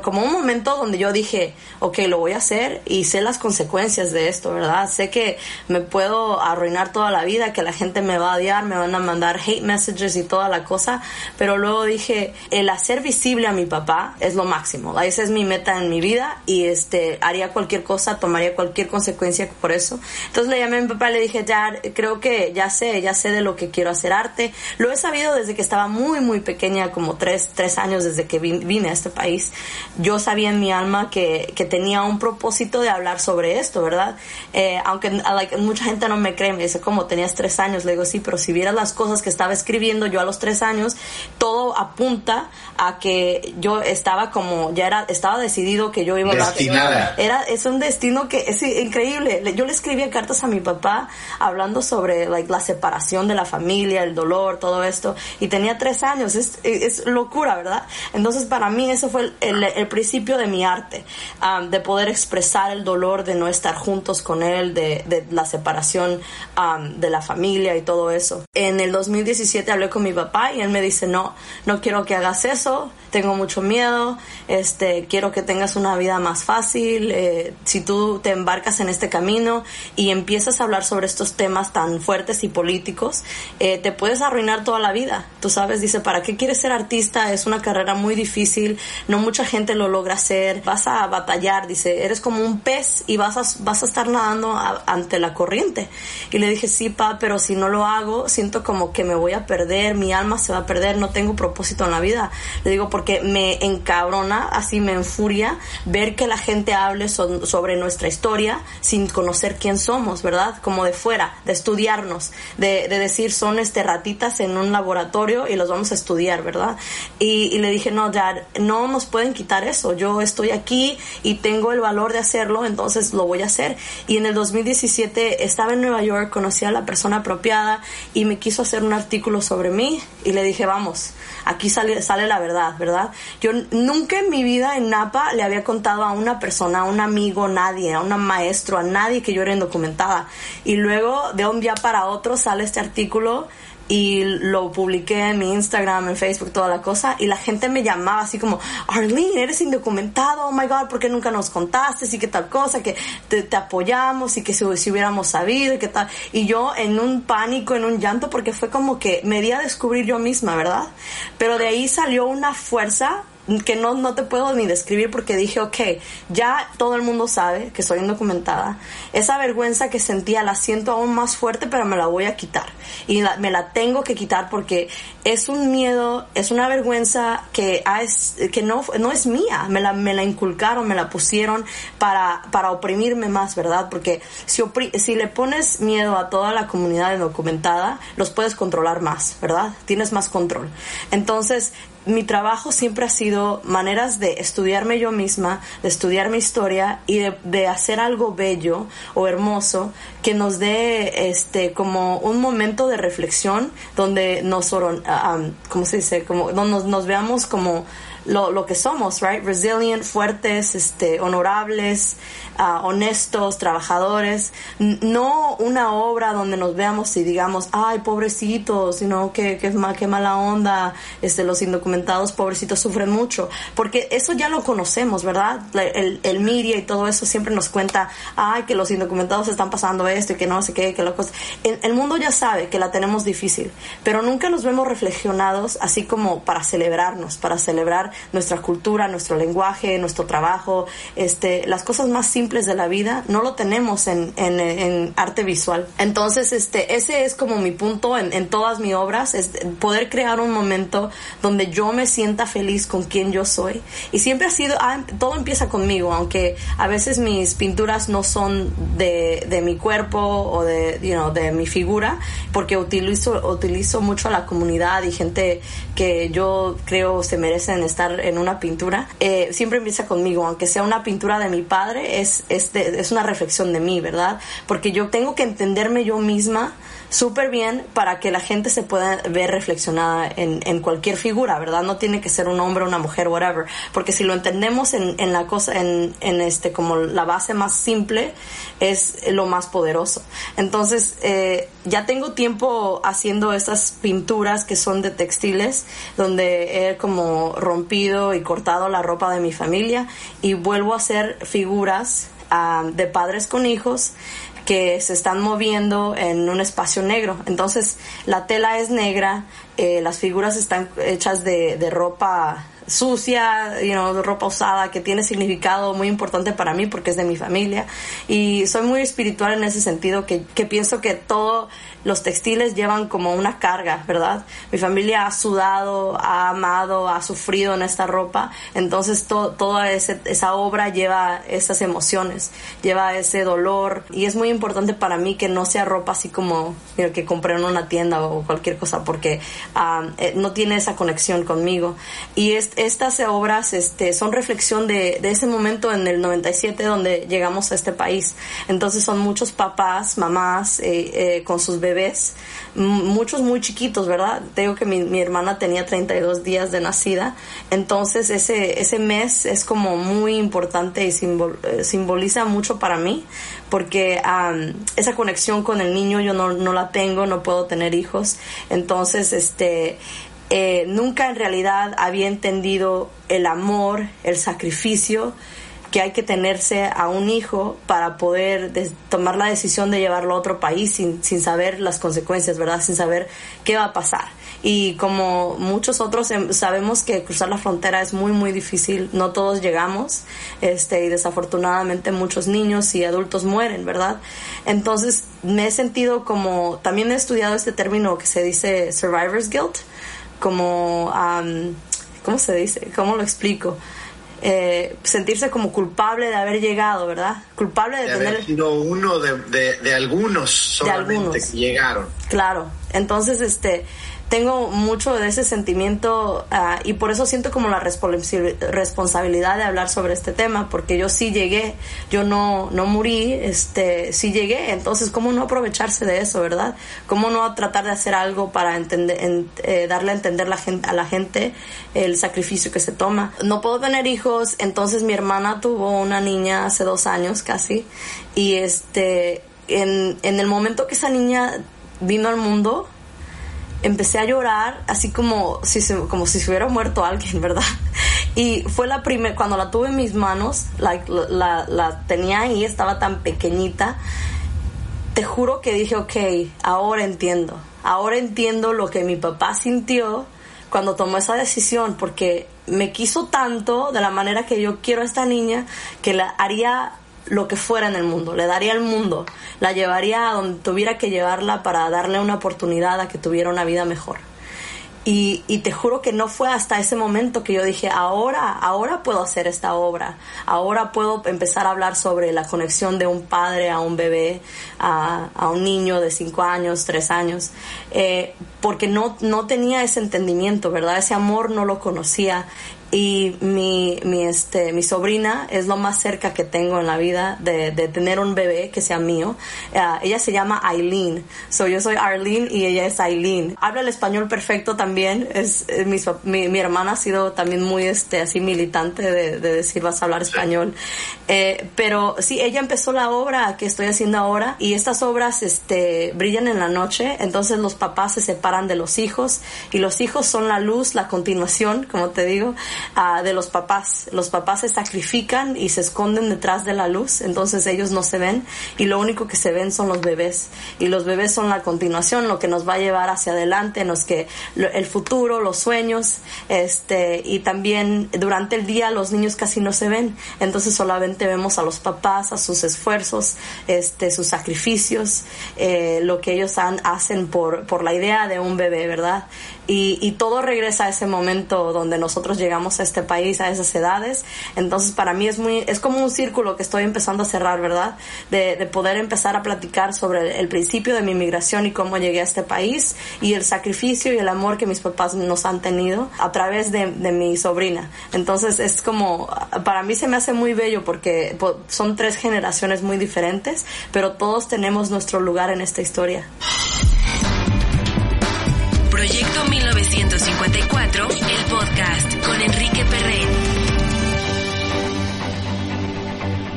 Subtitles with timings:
[0.03, 4.13] como un momento donde yo dije, ok, lo voy a hacer y sé las consecuencias
[4.13, 4.89] de esto, ¿verdad?
[4.91, 5.39] Sé que
[5.69, 8.95] me puedo arruinar toda la vida, que la gente me va a odiar, me van
[8.95, 11.03] a mandar hate messages y toda la cosa,
[11.39, 15.45] pero luego dije, el hacer visible a mi papá es lo máximo, esa es mi
[15.45, 20.01] meta en mi vida y este, haría cualquier cosa, tomaría cualquier consecuencia consecuencia por eso.
[20.27, 23.15] Entonces le llamé a mi papá y le dije, ya, creo que ya sé, ya
[23.15, 24.53] sé de lo que quiero hacer arte.
[24.79, 28.39] Lo he sabido desde que estaba muy, muy pequeña, como tres, tres años desde que
[28.39, 29.53] vine a este país.
[29.99, 34.17] Yo sabía en mi alma que, que tenía un propósito de hablar sobre esto, ¿verdad?
[34.53, 37.85] Eh, aunque like, mucha gente no me cree, me dice, ¿cómo tenías tres años?
[37.85, 40.63] Le digo, sí, pero si vieras las cosas que estaba escribiendo yo a los tres
[40.63, 40.97] años,
[41.39, 47.15] todo apunta a que yo estaba como, ya era, estaba decidido que yo iba a...
[47.17, 49.02] Era, es un destino que es increíble.
[49.11, 54.03] Yo le escribía cartas a mi papá hablando sobre like, la separación de la familia,
[54.05, 57.85] el dolor, todo esto, y tenía tres años, es, es locura, ¿verdad?
[58.13, 61.05] Entonces para mí eso fue el, el, principio de mi arte,
[61.43, 65.45] um, de poder expresar el dolor de no estar juntos con él, de, de la
[65.45, 66.21] separación
[66.57, 68.45] um, de la familia y todo eso.
[68.55, 71.35] En el 2017 hablé con mi papá y él me dice, no,
[71.67, 74.19] no quiero que hagas eso, tengo mucho miedo,
[74.49, 79.09] este, quiero que tengas una vida más fácil, eh, si tú te embarcas en este
[79.09, 79.65] camino
[79.97, 83.25] y empiezas a hablar sobre estos temas tan fuertes y políticos,
[83.59, 85.27] eh, te puedes arruinar toda la vida.
[85.41, 87.33] Tú sabes, dice, ¿para qué quieres ser artista?
[87.33, 92.05] Es una carrera muy difícil, no mucha gente lo logra hacer, vas a batallar, dice,
[92.05, 94.57] eres como un pez y vas a, vas a estar nadando
[94.87, 95.89] ante la corriente.
[96.31, 99.33] Y le dije, sí, pa, pero si no lo hago, siento como que me voy
[99.33, 102.31] a perder, mi alma se va a perder, no tengo propósito en la vida.
[102.65, 108.09] Le digo, porque me encabrona, así me enfuria ver que la gente hable sobre nuestra
[108.09, 110.57] historia sin conocer quién somos, ¿verdad?
[110.61, 115.71] Como de fuera, de estudiarnos, de, decir son este ratitas en un laboratorio y los
[115.71, 116.77] vamos a estudiar, ¿verdad?
[117.19, 121.73] Y, le dije, no, ya no nos pueden quitar eso, yo estoy aquí y tengo
[121.73, 123.77] el valor de hacerlo, entonces lo voy a hacer.
[124.09, 127.81] Y en el 2017 estaba en Nueva York, conocí a la persona apropiada
[128.15, 131.13] y me quiso hacer un artículo sobre mí y le dije, vamos,
[131.45, 133.11] aquí sale, sale la verdad, ¿verdad?
[133.41, 137.01] Yo nunca en mi vida en Napa le había contado a una persona, a un
[137.01, 140.29] amigo, nadie, a un maestro, a nadie que yo era indocumentada.
[140.65, 143.49] Y luego de un día para otro sale este artículo
[143.89, 147.83] y lo publiqué en mi Instagram, en Facebook, toda la cosa, y la gente me
[147.83, 148.59] llamaba así como,
[148.89, 152.07] Arlene, eres indocumentado, oh my god, ¿por qué nunca nos contaste?
[152.11, 152.97] Y qué tal cosa, que
[153.29, 156.09] te, apoyamos y que si, si, hubiéramos sabido y qué tal.
[156.33, 159.59] Y yo en un pánico, en un llanto, porque fue como que me di a
[159.59, 160.85] descubrir yo misma, ¿verdad?
[161.39, 163.25] Pero de ahí salió una fuerza
[163.65, 165.77] que no, no te puedo ni describir porque dije, ok,
[166.29, 168.79] ya todo el mundo sabe que soy indocumentada.
[169.13, 172.67] Esa vergüenza que sentía la siento aún más fuerte, pero me la voy a quitar.
[173.09, 174.89] Y me la tengo que quitar porque
[175.25, 179.67] es un miedo, es una vergüenza que, es, que no, no es mía.
[179.69, 181.65] Me la, me la inculcaron, me la pusieron
[181.99, 183.89] para, para oprimirme más, ¿verdad?
[183.91, 184.63] Porque si,
[184.95, 189.73] si le pones miedo a toda la comunidad indocumentada, los puedes controlar más, ¿verdad?
[189.85, 190.69] Tienes más control.
[191.11, 191.73] Entonces,
[192.07, 197.19] mi trabajo siempre ha sido maneras de estudiarme yo misma, de estudiar mi historia y
[197.19, 203.71] de, hacer algo bello o hermoso que nos dé este como un momento de reflexión
[203.97, 204.73] donde nos,
[205.07, 205.39] ah,
[205.69, 206.25] ¿cómo se dice?
[206.25, 207.85] Como donde nos veamos como
[208.25, 209.45] lo, lo que somos, right?
[209.45, 212.17] Resilient, fuertes, este, honorables,
[212.59, 214.53] uh, honestos, trabajadores.
[214.79, 220.37] No una obra donde nos veamos y digamos, ay, pobrecitos, sino que, que, qué mala
[220.37, 223.49] onda, este, los indocumentados pobrecitos sufren mucho.
[223.75, 225.61] Porque eso ya lo conocemos, ¿verdad?
[225.75, 230.07] El, el media y todo eso siempre nos cuenta, ay, que los indocumentados están pasando
[230.07, 231.31] esto y que no sé qué, que locos.
[231.65, 233.71] El, el mundo ya sabe que la tenemos difícil,
[234.05, 239.99] pero nunca nos vemos reflexionados así como para celebrarnos, para celebrar nuestra cultura, nuestro lenguaje,
[239.99, 245.13] nuestro trabajo, este, las cosas más simples de la vida, no lo tenemos en, en,
[245.17, 245.87] arte visual.
[245.99, 250.51] Entonces, este, ese es como mi punto en, todas mis obras, es poder crear un
[250.51, 251.11] momento
[251.43, 253.83] donde yo me sienta feliz con quien yo soy.
[254.11, 258.73] Y siempre ha sido, ah, todo empieza conmigo, aunque a veces mis pinturas no son
[258.97, 262.19] de, de mi cuerpo o de, you know, de mi figura,
[262.53, 265.61] porque utilizo, utilizo mucho a la comunidad y gente
[265.95, 270.83] que yo creo se merecen estar en una pintura, eh, siempre empieza conmigo, aunque sea
[270.83, 274.41] una pintura de mi padre, es, es, es una reflexión de mí, ¿verdad?
[274.67, 276.75] Porque yo tengo que entenderme yo misma
[277.13, 281.83] súper bien para que la gente se pueda ver reflexionada en, en, cualquier figura, ¿verdad?
[281.83, 283.67] No tiene que ser un hombre, una mujer, whatever.
[283.93, 287.75] Porque si lo entendemos en, en la cosa, en, en, este, como la base más
[287.75, 288.33] simple,
[288.81, 290.23] es lo más poderoso.
[290.57, 295.85] Entonces, eh, ya tengo tiempo haciendo estas pinturas que son de textiles,
[296.17, 300.09] donde he como rompido y cortado la ropa de mi familia
[300.41, 304.13] y vuelvo a hacer figuras ah, de padres con hijos
[304.65, 307.37] que se están moviendo en un espacio negro.
[307.47, 307.97] Entonces
[308.27, 309.45] la tela es negra,
[309.77, 315.23] eh, las figuras están hechas de, de ropa sucia, you know, ropa usada, que tiene
[315.23, 317.87] significado muy importante para mí porque es de mi familia.
[318.29, 321.69] Y soy muy espiritual en ese sentido, que, que pienso que todos
[322.05, 324.45] los textiles llevan como una carga, ¿verdad?
[324.73, 330.89] Mi familia ha sudado, ha amado, ha sufrido en esta ropa, entonces toda esa obra
[330.89, 332.51] lleva esas emociones,
[332.83, 336.75] lleva ese dolor y es muy importante para mí que no sea ropa así como
[336.97, 339.41] que compré en una tienda o cualquier cosa porque
[340.19, 341.97] eh, no tiene esa conexión conmigo.
[342.35, 347.73] Y es, estas obras este, son reflexión de, ese momento en el 97 donde llegamos
[347.73, 348.35] a este país.
[348.69, 352.35] Entonces son muchos papás, mamás eh, eh, con sus bebés,
[352.75, 354.43] muchos muy chiquitos, ¿verdad?
[354.55, 357.37] Te digo que mi, hermana tenía 32 días de nacida,
[357.71, 363.25] entonces ese mes es como muy importante y simboliza mucho para mí,
[363.73, 364.21] porque
[364.97, 368.37] esa conexión con el niño yo no, no la tengo, no puedo tener hijos,
[368.69, 369.97] entonces este
[370.51, 375.33] eh, nunca en realidad había entendido el amor, el sacrificio
[375.91, 378.75] que hay que tenerse a un hijo para poder
[379.09, 382.83] tomar la decisión de llevarlo a otro país sin, sin saber las consecuencias, ¿verdad?
[382.83, 383.27] Sin saber
[383.65, 384.27] qué va a pasar.
[384.63, 389.11] Y como muchos otros em, sabemos que cruzar la frontera es muy, muy difícil.
[389.13, 390.23] No todos llegamos.
[390.61, 394.21] Este, y desafortunadamente muchos niños y adultos mueren, ¿verdad?
[394.65, 399.79] Entonces me he sentido como, también he estudiado este término que se dice survivor's guilt
[400.43, 401.13] como,
[402.25, 402.91] ¿cómo se dice?
[402.95, 403.79] ¿Cómo lo explico?
[404.45, 407.45] Eh, sentirse como culpable de haber llegado, ¿verdad?
[407.55, 408.29] Culpable de, de tener...
[408.29, 409.39] Haber sido uno de,
[409.79, 411.47] de, algunos solamente algunos.
[411.47, 412.07] que llegaron.
[412.29, 413.87] Claro, entonces este
[414.33, 419.91] tengo mucho de ese sentimiento uh, y por eso siento como la responsabilidad de hablar
[419.91, 421.75] sobre este tema, porque yo sí llegué,
[422.11, 426.77] yo no, no morí, este, sí llegué, entonces cómo no aprovecharse de eso, ¿verdad?
[427.07, 430.89] Cómo no tratar de hacer algo para entender, en, eh, darle a entender la gente,
[430.89, 431.53] a la gente
[431.93, 433.35] el sacrificio que se toma.
[433.45, 437.85] No puedo tener hijos, entonces mi hermana tuvo una niña hace dos años casi
[438.35, 441.63] y este, en, en el momento que esa niña
[442.01, 442.89] vino al mundo,
[443.83, 447.65] empecé a llorar así como si se, como si se hubiera muerto alguien, ¿verdad?
[448.35, 452.65] Y fue la primera, cuando la tuve en mis manos, la, la, la, tenía ahí,
[452.65, 453.99] estaba tan pequeñita,
[455.15, 456.17] te juro que dije, ok,
[456.63, 460.25] ahora entiendo, ahora entiendo lo que mi papá sintió
[460.71, 465.05] cuando tomó esa decisión, porque me quiso tanto de la manera que yo quiero a
[465.05, 465.67] esta niña,
[466.01, 466.93] que la haría
[467.27, 469.27] lo que fuera en el mundo, le daría el mundo,
[469.61, 473.65] la llevaría a donde tuviera que llevarla para darle una oportunidad a que tuviera una
[473.65, 474.19] vida mejor.
[475.05, 479.21] Y, te juro que no fue hasta ese momento que yo dije, ahora, ahora puedo
[479.21, 483.81] hacer esta obra, ahora puedo empezar a hablar sobre la conexión de un padre a
[483.81, 484.41] un bebé,
[484.79, 487.51] a, un niño de cinco años, tres años,
[487.91, 490.99] eh, porque no, no tenía ese entendimiento, ¿verdad?
[490.99, 492.47] Ese amor no lo conocía
[492.93, 497.39] y mi, mi, este, mi sobrina es lo más cerca que tengo en la vida
[497.41, 499.35] de, de tener un bebé que sea mío.
[499.75, 501.25] Uh, ella se llama Aileen.
[501.49, 503.57] So, yo soy Arlene y ella es Aileen.
[503.59, 505.27] Habla el español perfecto también.
[505.33, 509.55] Es, es mi, mi, mi, hermana ha sido también muy este, así militante de, de
[509.55, 510.75] decir vas a hablar español.
[511.29, 516.13] Eh, pero sí, ella empezó la obra que estoy haciendo ahora y estas obras este,
[516.15, 517.17] brillan en la noche.
[517.21, 521.09] Entonces los papás se separan de los hijos y los hijos son la luz, la
[521.09, 522.55] continuación, como te digo
[522.97, 524.09] uh, de los papás.
[524.13, 528.19] Los papás se sacrifican y se esconden detrás de la luz, entonces ellos no se
[528.19, 528.45] ven
[528.79, 530.49] y lo único que se ven son los bebés.
[530.79, 534.03] Y los bebés son la continuación, lo que nos va a llevar hacia adelante, nos
[534.05, 536.19] que el futuro, los sueños,
[536.49, 541.59] este, y también durante el día los niños casi no se ven, entonces solamente vemos
[541.59, 545.25] a los papás, a sus esfuerzos, este, sus sacrificios,
[545.57, 549.27] eh, lo que ellos han, hacen por, por la idea de un bebé, ¿verdad?
[549.67, 553.73] Y, y, todo regresa a ese momento donde nosotros llegamos a este país a esas
[553.75, 554.25] edades.
[554.57, 557.97] Entonces para mí es muy es como un círculo que estoy empezando a cerrar verdad
[558.31, 561.97] de, de poder empezar a platicar sobre el, el, principio de mi migración y cómo
[561.97, 565.63] llegué a este país y el sacrificio y el amor que mis papás nos han
[565.63, 567.89] tenido a través de, de mi sobrina.
[568.13, 569.29] Entonces es como
[569.65, 571.37] para mí se me hace muy bello porque
[571.69, 576.27] son tres generaciones muy diferentes pero todos tenemos nuestro lugar en esta historia
[578.93, 583.29] Proyecto 1954, el podcast con Enrique Perret.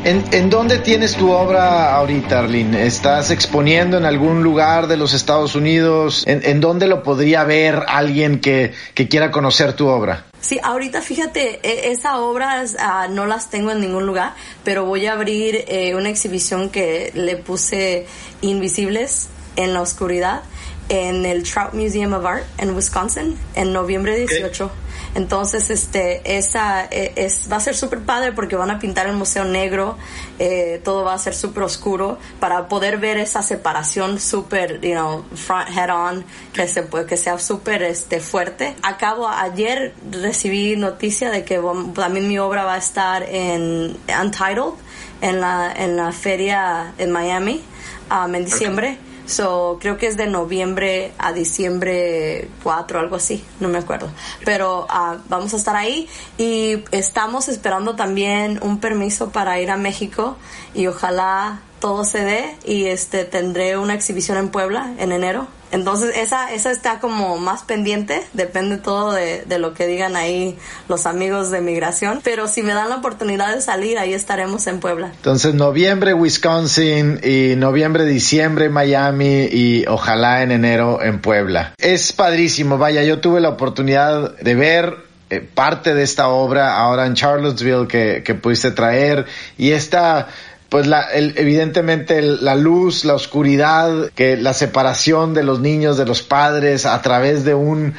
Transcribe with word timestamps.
¿En, 0.04 0.24
¿En, 0.34 0.50
dónde 0.50 0.80
tienes 0.80 1.15
tu 1.15 1.32
obra 1.32 1.95
ahorita, 1.95 2.39
Arlene? 2.39 2.86
¿Estás 2.86 3.32
exponiendo 3.32 3.98
en 3.98 4.04
algún 4.04 4.43
lugar 4.43 4.88
de 4.88 4.98
los 4.98 5.13
Estados 5.13 5.56
Unidos? 5.56 6.26
¿En, 6.28 6.45
en 6.45 6.60
dónde 6.60 6.88
lo 6.88 7.04
podría 7.04 7.45
ver 7.45 7.84
alguien 7.88 8.41
que, 8.41 8.74
que, 8.93 9.08
quiera 9.08 9.32
conocer 9.32 9.71
tu 9.71 9.88
obra? 9.88 10.26
Sí, 10.41 10.60
ahorita 10.62 11.02
fíjate, 11.02 11.62
e, 11.63 11.93
esas 11.93 12.15
obras 12.15 12.76
uh, 12.76 13.10
no 13.13 13.28
las 13.28 13.50
tengo 13.50 13.71
en 13.71 13.80
ningún 13.80 14.06
lugar, 14.06 14.34
pero 14.65 14.84
voy 14.84 15.06
a 15.06 15.13
abrir 15.13 15.63
eh, 15.69 15.95
una 15.95 16.10
exhibición 16.10 16.69
que 16.69 17.13
le 17.15 17.38
puse 17.38 18.06
Invisibles 18.41 19.30
en 19.56 19.74
la 19.74 19.80
oscuridad 19.80 20.41
en 20.89 21.26
el 21.26 21.43
Trout 21.43 21.74
Museum 21.74 22.13
of 22.13 22.26
Art 22.26 22.45
en 22.58 22.76
Wisconsin 22.76 23.38
en 23.56 23.74
noviembre 23.74 24.15
18. 24.17 24.65
Okay. 24.65 24.86
Entonces, 25.15 25.69
este, 25.69 26.38
esa 26.38 26.86
e, 26.86 27.13
es, 27.15 27.50
va 27.50 27.58
a 27.58 27.60
ser 27.62 27.76
súper 27.76 28.02
padre 28.02 28.34
porque 28.34 28.58
van 28.58 28.69
a 28.69 28.80
pintar 28.80 29.08
el 29.08 29.13
museo 29.13 29.45
negro, 29.45 29.98
eh, 30.39 30.82
todo 30.84 31.06
va 31.06 31.13
a 31.13 31.17
ser 31.17 31.34
súper 31.34 31.63
oscuro 31.63 32.19
para 32.39 32.67
poder 32.67 32.98
ver 32.98 33.17
esa 33.17 33.41
separación 33.41 34.19
súper, 34.19 34.82
you 34.82 34.91
know, 34.91 35.24
front 35.34 35.69
head 35.69 35.89
on, 35.89 36.26
que, 36.54 36.67
se, 36.67 36.86
que 37.08 37.17
sea 37.17 37.39
súper 37.39 37.82
este, 37.84 38.19
fuerte. 38.19 38.76
Acabo, 38.82 39.30
ayer 39.30 39.93
recibí 40.12 40.76
noticia 40.76 41.32
de 41.32 41.45
que 41.45 41.62
también 41.93 42.28
mi 42.28 42.38
obra 42.38 42.65
va 42.65 42.74
a 42.74 42.80
estar 42.80 43.24
en 43.24 43.98
Untitled, 44.21 44.74
en 45.21 45.39
la, 45.39 45.71
en 45.71 45.95
la 45.95 46.12
feria 46.12 46.93
en 46.98 47.12
Miami, 47.12 47.63
um, 48.12 48.36
en 48.36 48.43
diciembre. 48.43 48.98
So, 49.26 49.78
creo 49.82 49.98
que 49.98 50.08
es 50.08 50.18
de 50.18 50.28
noviembre 50.28 51.12
a 51.18 51.34
diciembre 51.34 52.50
4, 52.64 53.00
algo 53.00 53.16
así, 53.16 53.44
no 53.60 53.68
me 53.70 53.78
acuerdo. 53.78 54.10
Pero 54.44 54.86
uh, 54.86 55.18
vamos 55.28 55.54
a 55.54 55.58
estar 55.58 55.76
ahí 55.76 56.08
y 56.38 56.84
estamos 56.92 57.48
esperando 57.48 57.96
también 57.96 58.60
un 58.62 58.80
permiso 58.80 59.30
para 59.32 59.60
ir 59.60 59.72
a 59.72 59.78
México 59.78 60.38
y 60.74 60.88
ojalá 60.88 61.62
todo 61.80 62.04
se 62.04 62.24
dé 62.24 62.56
y 62.66 62.86
este 62.86 63.26
tendré 63.26 63.78
una 63.78 63.94
exhibición 63.94 64.38
en 64.38 64.50
Puebla 64.50 64.94
en 64.98 65.12
enero 65.12 65.48
entonces 65.76 66.16
esa, 66.16 66.54
esa 66.54 66.72
está 66.72 67.00
como 67.00 67.38
más 67.38 67.64
pendiente, 67.64 68.22
depende 68.34 68.78
todo 68.78 69.14
de, 69.14 69.44
de, 69.46 69.60
lo 69.60 69.74
que 69.74 69.88
digan 69.88 70.16
ahí 70.16 70.58
los 70.88 71.06
amigos 71.06 71.52
de 71.52 71.62
migración, 71.62 72.22
pero 72.24 72.48
si 72.48 72.64
me 72.64 72.74
dan 72.74 72.90
la 72.90 72.96
oportunidad 72.96 73.54
de 73.54 73.62
salir, 73.62 73.98
ahí 73.98 74.14
estaremos 74.14 74.68
en 74.68 74.80
Puebla. 74.80 75.12
Entonces 75.16 75.54
noviembre 75.54 76.14
Wisconsin 76.14 77.20
y 77.24 77.56
noviembre, 77.58 78.06
diciembre 78.06 78.70
Miami 78.70 79.50
y 79.52 79.86
ojalá 79.88 80.44
en 80.44 80.52
enero 80.52 81.02
en 81.02 81.20
Puebla. 81.20 81.74
Es 81.78 82.14
padrísimo, 82.14 82.78
vaya, 82.78 83.04
yo 83.04 83.20
tuve 83.20 83.42
la 83.42 83.50
oportunidad 83.50 84.38
de 84.38 84.56
ver 84.56 84.96
eh, 85.30 85.42
parte 85.42 85.94
de 85.94 86.04
esta 86.04 86.30
obra 86.30 86.78
ahora 86.78 87.06
en 87.06 87.16
Charlottesville 87.16 87.88
que, 87.88 88.24
que 88.24 88.36
pudiste 88.36 88.72
traer 88.72 89.26
y 89.58 89.72
esta 89.72 90.28
pues 90.76 90.88
la, 90.88 91.08
evidentemente 91.14 92.22
la 92.22 92.54
luz, 92.56 93.06
la 93.06 93.14
oscuridad, 93.14 94.12
que 94.14 94.36
la 94.36 94.54
separación 94.54 95.34
de 95.34 95.42
los 95.42 95.62
niños 95.62 95.98
de 95.98 96.06
los 96.06 96.22
padres 96.22 96.86
a 96.86 97.02
través 97.02 97.46
de 97.46 97.54
un 97.54 97.94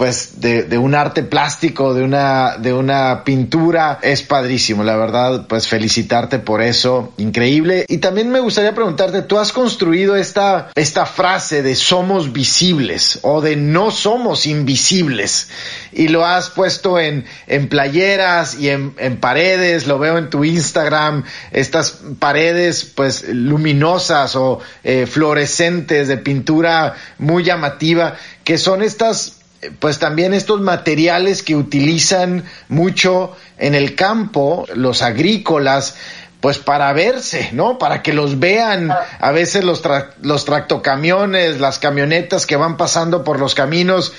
pues 0.00 0.40
de, 0.40 0.62
de, 0.62 0.78
un 0.78 0.94
arte 0.94 1.22
plástico, 1.22 1.92
de 1.92 2.02
una, 2.02 2.56
de 2.56 2.72
una 2.72 3.22
pintura, 3.22 3.98
es 4.00 4.22
padrísimo, 4.22 4.82
la 4.82 4.96
verdad, 4.96 5.46
pues 5.46 5.68
felicitarte 5.68 6.38
por 6.38 6.62
eso, 6.62 7.12
increíble. 7.18 7.84
Y 7.86 7.98
también 7.98 8.30
me 8.30 8.40
gustaría 8.40 8.74
preguntarte, 8.74 9.20
tú 9.20 9.38
has 9.38 9.52
construido 9.52 10.16
esta, 10.16 10.70
esta 10.74 11.04
frase 11.04 11.62
de 11.62 11.74
somos 11.76 12.32
visibles 12.32 13.18
o 13.20 13.42
de 13.42 13.56
no 13.56 13.90
somos 13.90 14.46
invisibles. 14.46 15.50
Y 15.92 16.08
lo 16.08 16.24
has 16.24 16.48
puesto 16.48 16.98
en, 16.98 17.26
en 17.46 17.68
playeras 17.68 18.58
y 18.58 18.70
en, 18.70 18.94
en 18.96 19.20
paredes, 19.20 19.86
lo 19.86 19.98
veo 19.98 20.16
en 20.16 20.30
tu 20.30 20.44
Instagram, 20.44 21.24
estas 21.50 22.00
paredes 22.18 22.86
pues 22.86 23.28
luminosas 23.28 24.34
o 24.34 24.60
eh, 24.82 25.04
fluorescentes 25.04 26.08
de 26.08 26.16
pintura 26.16 26.94
muy 27.18 27.44
llamativa, 27.44 28.16
que 28.44 28.56
son 28.56 28.82
estas 28.82 29.39
pues 29.78 29.98
también 29.98 30.34
estos 30.34 30.60
materiales 30.60 31.42
que 31.42 31.56
utilizan 31.56 32.44
mucho 32.68 33.36
en 33.58 33.74
el 33.74 33.94
campo, 33.94 34.66
los 34.74 35.02
agrícolas, 35.02 35.96
pues 36.40 36.58
para 36.58 36.92
verse, 36.94 37.50
¿no? 37.52 37.78
Para 37.78 38.02
que 38.02 38.14
los 38.14 38.38
vean 38.38 38.90
a 38.90 39.30
veces 39.30 39.62
los, 39.62 39.82
los 40.22 40.44
tractocamiones, 40.46 41.60
las 41.60 41.78
camionetas 41.78 42.46
que 42.46 42.56
van 42.56 42.78
pasando 42.78 43.24
por 43.24 43.38
los 43.38 43.54
caminos, 43.54 44.14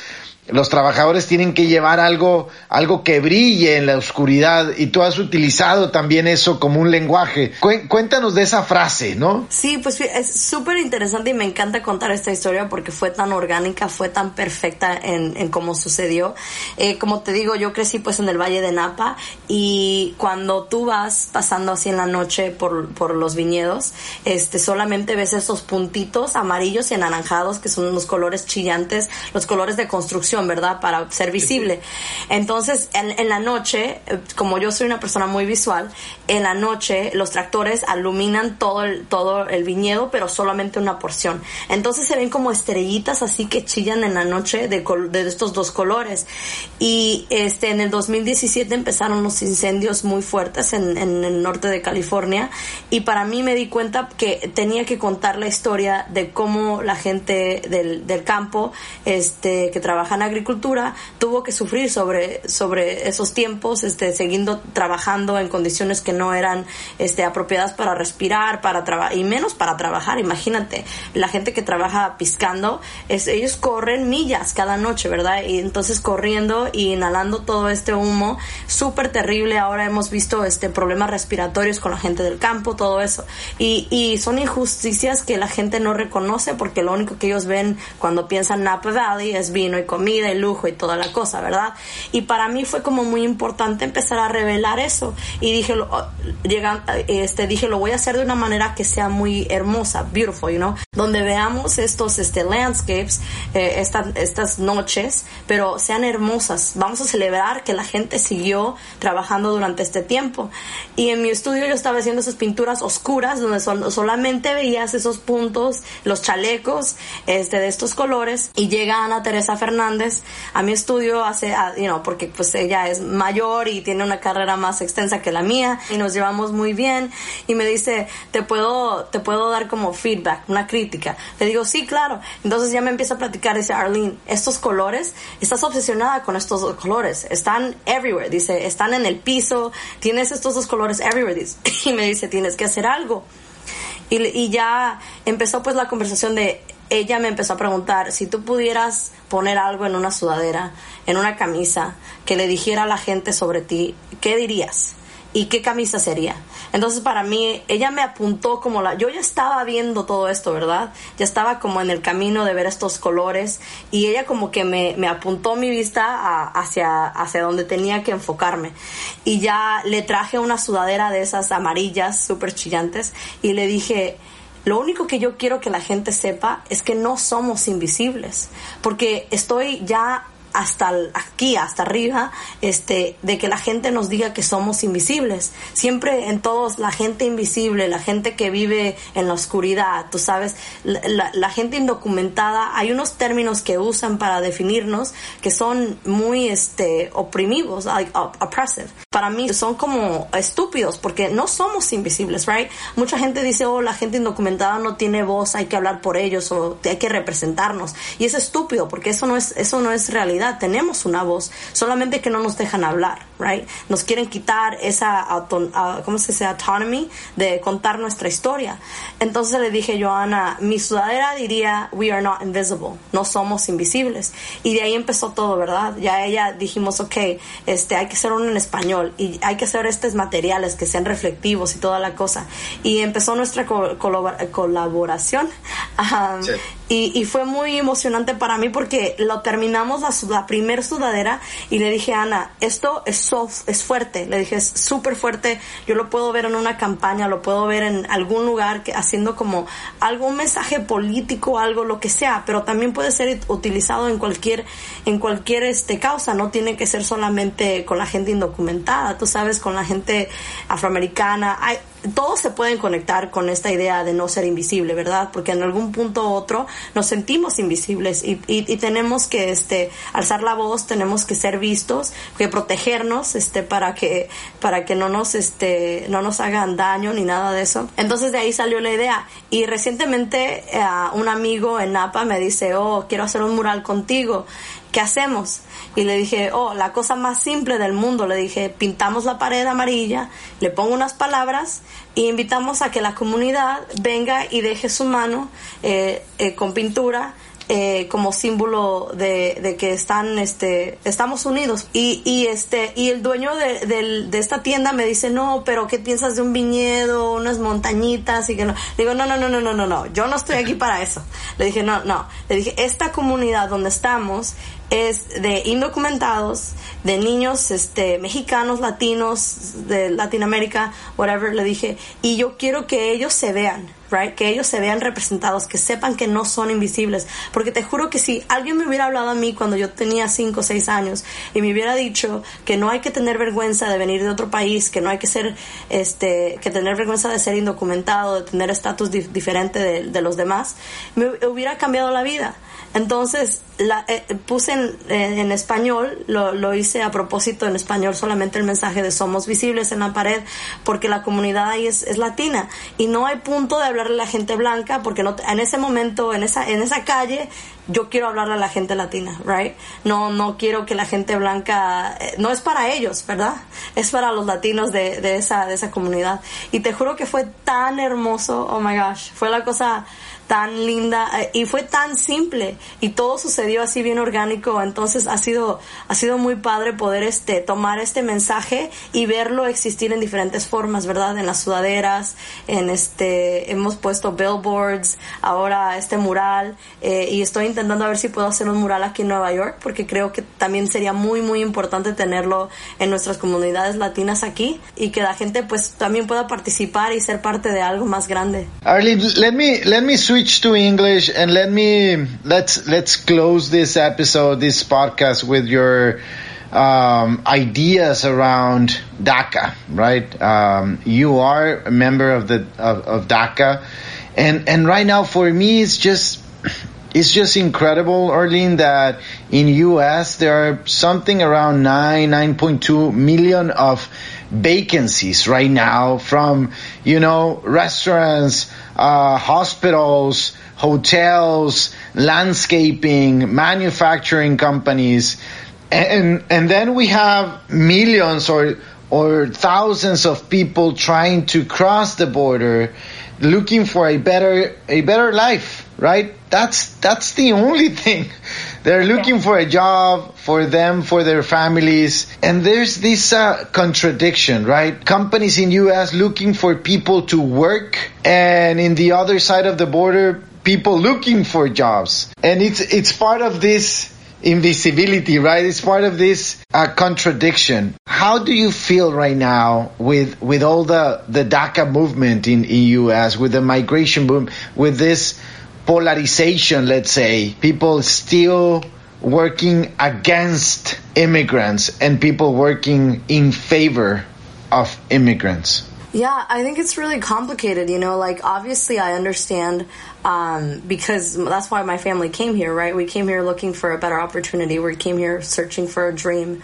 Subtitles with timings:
[0.51, 5.17] los trabajadores tienen que llevar algo, algo que brille en la oscuridad y tú has
[5.17, 7.53] utilizado también eso como un lenguaje.
[7.87, 9.45] Cuéntanos de esa frase, ¿no?
[9.49, 13.87] Sí, pues es súper interesante y me encanta contar esta historia porque fue tan orgánica,
[13.87, 16.35] fue tan perfecta en, cómo sucedió.
[16.77, 20.85] Eh, como te digo, yo crecí pues en el Valle de Napa y cuando tú
[20.85, 23.93] vas pasando así en la noche por, por los viñedos,
[24.25, 29.77] este, solamente ves esos puntitos amarillos y anaranjados que son los colores chillantes, los colores
[29.77, 30.79] de construcción ¿verdad?
[30.79, 31.81] Para ser visible.
[32.29, 35.91] Entonces, en, la noche, eh, como yo soy una persona muy visual,
[36.27, 41.41] en la noche los tractores aluminan todo el, todo el viñedo, pero solamente una porción.
[41.69, 45.71] Entonces se ven como estrellitas así que chillan en la noche de, de estos dos
[45.71, 46.27] colores.
[46.79, 51.81] Y este, en el 2017 empezaron unos incendios muy fuertes en, en el norte de
[51.81, 52.49] California
[52.89, 56.95] y para mí me di cuenta que tenía que contar la historia de cómo la
[56.95, 58.71] gente del, del campo
[59.05, 65.47] este, que trabajan agricultura tuvo que sufrir sobre, sobre esos tiempos, este, siguiendo trabajando en
[65.47, 66.65] condiciones que no eran
[66.97, 70.19] este, apropiadas para respirar, para trabajar, y menos para trabajar.
[70.19, 75.43] Imagínate, la gente que trabaja piscando, es, ellos corren millas cada noche, ¿verdad?
[75.43, 79.57] Y entonces corriendo y inhalando todo este humo, súper terrible.
[79.57, 83.25] Ahora hemos visto este, problemas respiratorios con la gente del campo, todo eso.
[83.59, 87.77] Y, y son injusticias que la gente no reconoce porque lo único que ellos ven
[87.99, 91.73] cuando piensan Napa Valley es vino y comida de lujo y toda la cosa, ¿verdad?
[92.11, 95.89] Y para mí fue como muy importante empezar a revelar eso y dije, lo,
[97.07, 100.57] este, dije, lo voy a hacer de una manera que sea muy hermosa, beautiful, you
[100.57, 103.21] know, donde veamos estos este, landscapes,
[103.53, 106.73] eh, estas, estas noches, pero sean hermosas.
[106.75, 110.49] Vamos a celebrar que la gente siguió trabajando durante este tiempo.
[110.95, 115.81] Y en mi estudio yo estaba haciendo esas pinturas oscuras donde solamente veías esos puntos,
[116.03, 116.95] los chalecos
[117.27, 120.00] este, de estos colores y llega Ana Teresa Fernández
[120.53, 124.57] a mi estudio hace, you know, porque pues ella es mayor y tiene una carrera
[124.57, 127.11] más extensa que la mía y nos llevamos muy bien
[127.47, 131.17] y me dice, te puedo, te puedo dar como feedback, una crítica.
[131.39, 132.19] Le digo, sí, claro.
[132.43, 136.75] Entonces ya me empieza a platicar, dice, Arlene, estos colores, estás obsesionada con estos dos
[136.75, 141.57] colores, están everywhere, dice, están en el piso, tienes estos dos colores everywhere, dice.
[141.89, 143.23] y me dice, tienes que hacer algo.
[144.09, 146.61] Y, y, ya empezó pues la conversación de
[146.91, 150.73] ella me empezó a preguntar si tú pudieras poner algo en una sudadera,
[151.07, 154.95] en una camisa, que le dijera a la gente sobre ti, ¿qué dirías?
[155.31, 156.35] ¿Y qué camisa sería?
[156.73, 158.95] Entonces para mí, ella me apuntó como la...
[158.95, 160.91] Yo ya estaba viendo todo esto, ¿verdad?
[161.17, 164.95] Ya estaba como en el camino de ver estos colores y ella como que me,
[164.97, 168.73] me apuntó mi vista hacia, hacia donde tenía que enfocarme.
[169.23, 174.17] Y ya le traje una sudadera de esas amarillas súper chillantes y le dije,
[174.65, 178.49] lo único que yo quiero que la gente sepa es que no somos invisibles,
[178.81, 184.43] porque estoy ya hasta aquí, hasta arriba, este, de que la gente nos diga que
[184.43, 185.51] somos invisibles.
[185.73, 190.55] Siempre en todos, la gente invisible, la gente que vive en la oscuridad, tú sabes,
[190.83, 197.87] la, gente indocumentada, hay unos términos que usan para definirnos que son muy, este, oprimivos,
[198.13, 198.87] oppressive.
[199.09, 202.69] Para mí son como estúpidos porque no somos invisibles, right?
[202.95, 206.51] Mucha gente dice, oh, la gente indocumentada no tiene voz, hay que hablar por ellos
[206.51, 207.93] o hay que representarnos.
[208.19, 212.21] Y es estúpido porque eso no es, eso no es realidad tenemos una voz, solamente
[212.21, 213.67] que no nos dejan hablar, right?
[213.89, 215.25] Nos quieren quitar esa,
[216.05, 216.45] ¿cómo se dice?
[216.45, 218.79] Autonomy de contar nuestra historia.
[219.19, 223.69] Entonces le dije yo a Ana, mi sudadera diría, we are not invisible, no somos
[223.69, 224.33] invisibles.
[224.63, 225.95] Y de ahí empezó todo, ¿verdad?
[225.97, 227.15] Ya ella dijimos, ok,
[227.65, 231.05] este, hay que hacer uno en español y hay que hacer estos materiales que sean
[231.05, 232.45] reflectivos y toda la cosa.
[232.83, 235.49] Y empezó nuestra colaboración.
[236.91, 241.79] Y, y, fue muy emocionante para mí porque lo terminamos la, la primer sudadera y
[241.79, 244.25] le dije, Ana, esto es soft, es fuerte.
[244.25, 245.61] Le dije, es súper fuerte.
[245.87, 249.67] Yo lo puedo ver en una campaña, lo puedo ver en algún lugar haciendo como
[250.01, 254.65] algún mensaje político, algo, lo que sea, pero también puede ser utilizado en cualquier,
[255.05, 256.33] en cualquier este, causa.
[256.33, 260.27] No tiene que ser solamente con la gente indocumentada, tú sabes, con la gente
[260.67, 261.57] afroamericana.
[261.61, 261.77] Hay,
[262.15, 265.29] todos se pueden conectar con esta idea de no ser invisible, ¿verdad?
[265.31, 270.41] Porque en algún punto u otro nos sentimos invisibles y, y, tenemos que este, alzar
[270.41, 275.35] la voz, tenemos que ser vistos, que protegernos este, para, que, para que no nos,
[275.35, 277.87] este, no nos hagan daño ni nada de eso.
[277.97, 279.27] Entonces de ahí salió la idea.
[279.49, 280.83] Y recientemente eh,
[281.13, 284.45] un amigo en Napa me dice, oh, quiero hacer un mural contigo.
[284.91, 285.61] ¿Qué hacemos?
[285.95, 288.27] Y le dije, oh, la cosa más simple del mundo.
[288.27, 291.81] Le dije, pintamos la pared amarilla, le pongo unas palabras
[292.13, 295.49] y invitamos a que la comunidad venga y deje su mano
[295.81, 297.35] eh, eh, con pintura
[297.73, 303.55] eh, como símbolo de, que están este estamos unidos y, y este y el dueño
[303.55, 308.49] de, de, esta tienda me dice no pero qué piensas de un viñedo unas montañitas
[308.49, 310.73] y que no digo no no no no no no no yo no estoy aquí
[310.73, 311.23] para eso
[311.59, 314.55] le dije no no le dije esta comunidad donde estamos
[314.91, 316.73] es de indocumentados,
[317.05, 323.31] de niños este, mexicanos, latinos, de Latinoamérica, whatever, le dije, y yo quiero que ellos
[323.31, 324.35] se vean, right?
[324.35, 327.25] Que ellos se vean representados, que sepan que no son invisibles.
[327.53, 330.59] Porque te juro que si alguien me hubiera hablado a mí cuando yo tenía 5
[330.59, 331.23] o 6 años
[331.53, 334.89] y me hubiera dicho que no hay que tener vergüenza de venir de otro país,
[334.89, 335.55] que no hay que ser,
[335.89, 340.75] este, que tener vergüenza de ser indocumentado, de tener estatus diferente de, de los demás,
[341.15, 342.57] me hubiera cambiado la vida.
[342.93, 348.59] Entonces, la, eh, puse en, en español, lo, lo, hice a propósito en español, solamente
[348.59, 350.41] el mensaje de somos visibles en la pared,
[350.83, 354.27] porque la comunidad ahí es, es latina y no hay punto de hablarle a la
[354.27, 357.49] gente blanca, porque no, en ese momento, en esa, en esa calle,
[357.87, 359.73] yo quiero hablarle a la gente latina, right?
[360.03, 363.55] No, no quiero que la gente blanca, eh, no es para ellos, ¿verdad?
[363.95, 366.41] Es para los latinos de, de, esa, de esa comunidad.
[366.71, 370.05] Y te juro que fue tan hermoso, oh my gosh, fue la cosa
[370.47, 374.81] tan linda eh, y fue tan simple y todo sucedió así bien orgánico.
[374.81, 380.11] Entonces ha sido ha sido muy padre poder este tomar este mensaje y verlo existir
[380.13, 382.35] en diferentes formas verdad en las sudaderas
[382.67, 388.27] en este hemos puesto billboards ahora este mural eh, y estoy intentando a ver si
[388.29, 391.61] puedo hacer un mural aquí en Nueva York porque creo que también sería muy muy
[391.61, 397.13] importante tenerlo en nuestras comunidades latinas aquí y que la gente pues también pueda participar
[397.13, 398.67] y ser parte de algo más grande.
[398.83, 403.97] Arlene let me let me switch to English and let me let's let's close this
[403.97, 406.21] episode, this podcast with your
[406.71, 410.41] um, ideas around DACA, right?
[410.41, 413.83] Um, you are a member of the of, of DACA,
[414.37, 416.41] and and right now for me it's just
[417.13, 419.19] it's just incredible, Arlene, that
[419.51, 420.37] in U.S.
[420.37, 424.07] there are something around nine, nine point two million of
[424.51, 435.37] vacancies right now from you know restaurants uh, hospitals, hotels, landscaping, manufacturing companies,
[435.91, 438.77] and and then we have millions or
[439.09, 442.93] or thousands of people trying to cross the border,
[443.39, 445.87] looking for a better a better life.
[445.97, 446.35] Right?
[446.49, 448.29] That's that's the only thing
[448.83, 452.27] they're looking for a job for them, for their families.
[452.41, 454.93] And there's this uh, contradiction, right?
[455.05, 459.85] Companies in US looking for people to work and in the other side of the
[459.85, 462.33] border, people looking for jobs.
[462.43, 464.11] And it's, it's part of this
[464.43, 465.65] invisibility, right?
[465.65, 467.95] It's part of this uh, contradiction.
[468.07, 472.83] How do you feel right now with with all the the DACA movement in in
[473.05, 475.39] US, with the migration boom, with this
[475.91, 478.81] polarization, let's say, people still
[479.19, 484.23] working against immigrants and people working in favor
[484.71, 485.85] of immigrants?
[486.13, 487.89] Yeah, I think it's really complicated.
[487.89, 489.85] You know, like obviously I understand
[490.23, 492.95] um, because that's why my family came here, right?
[492.95, 494.77] We came here looking for a better opportunity.
[494.79, 496.61] We came here searching for a dream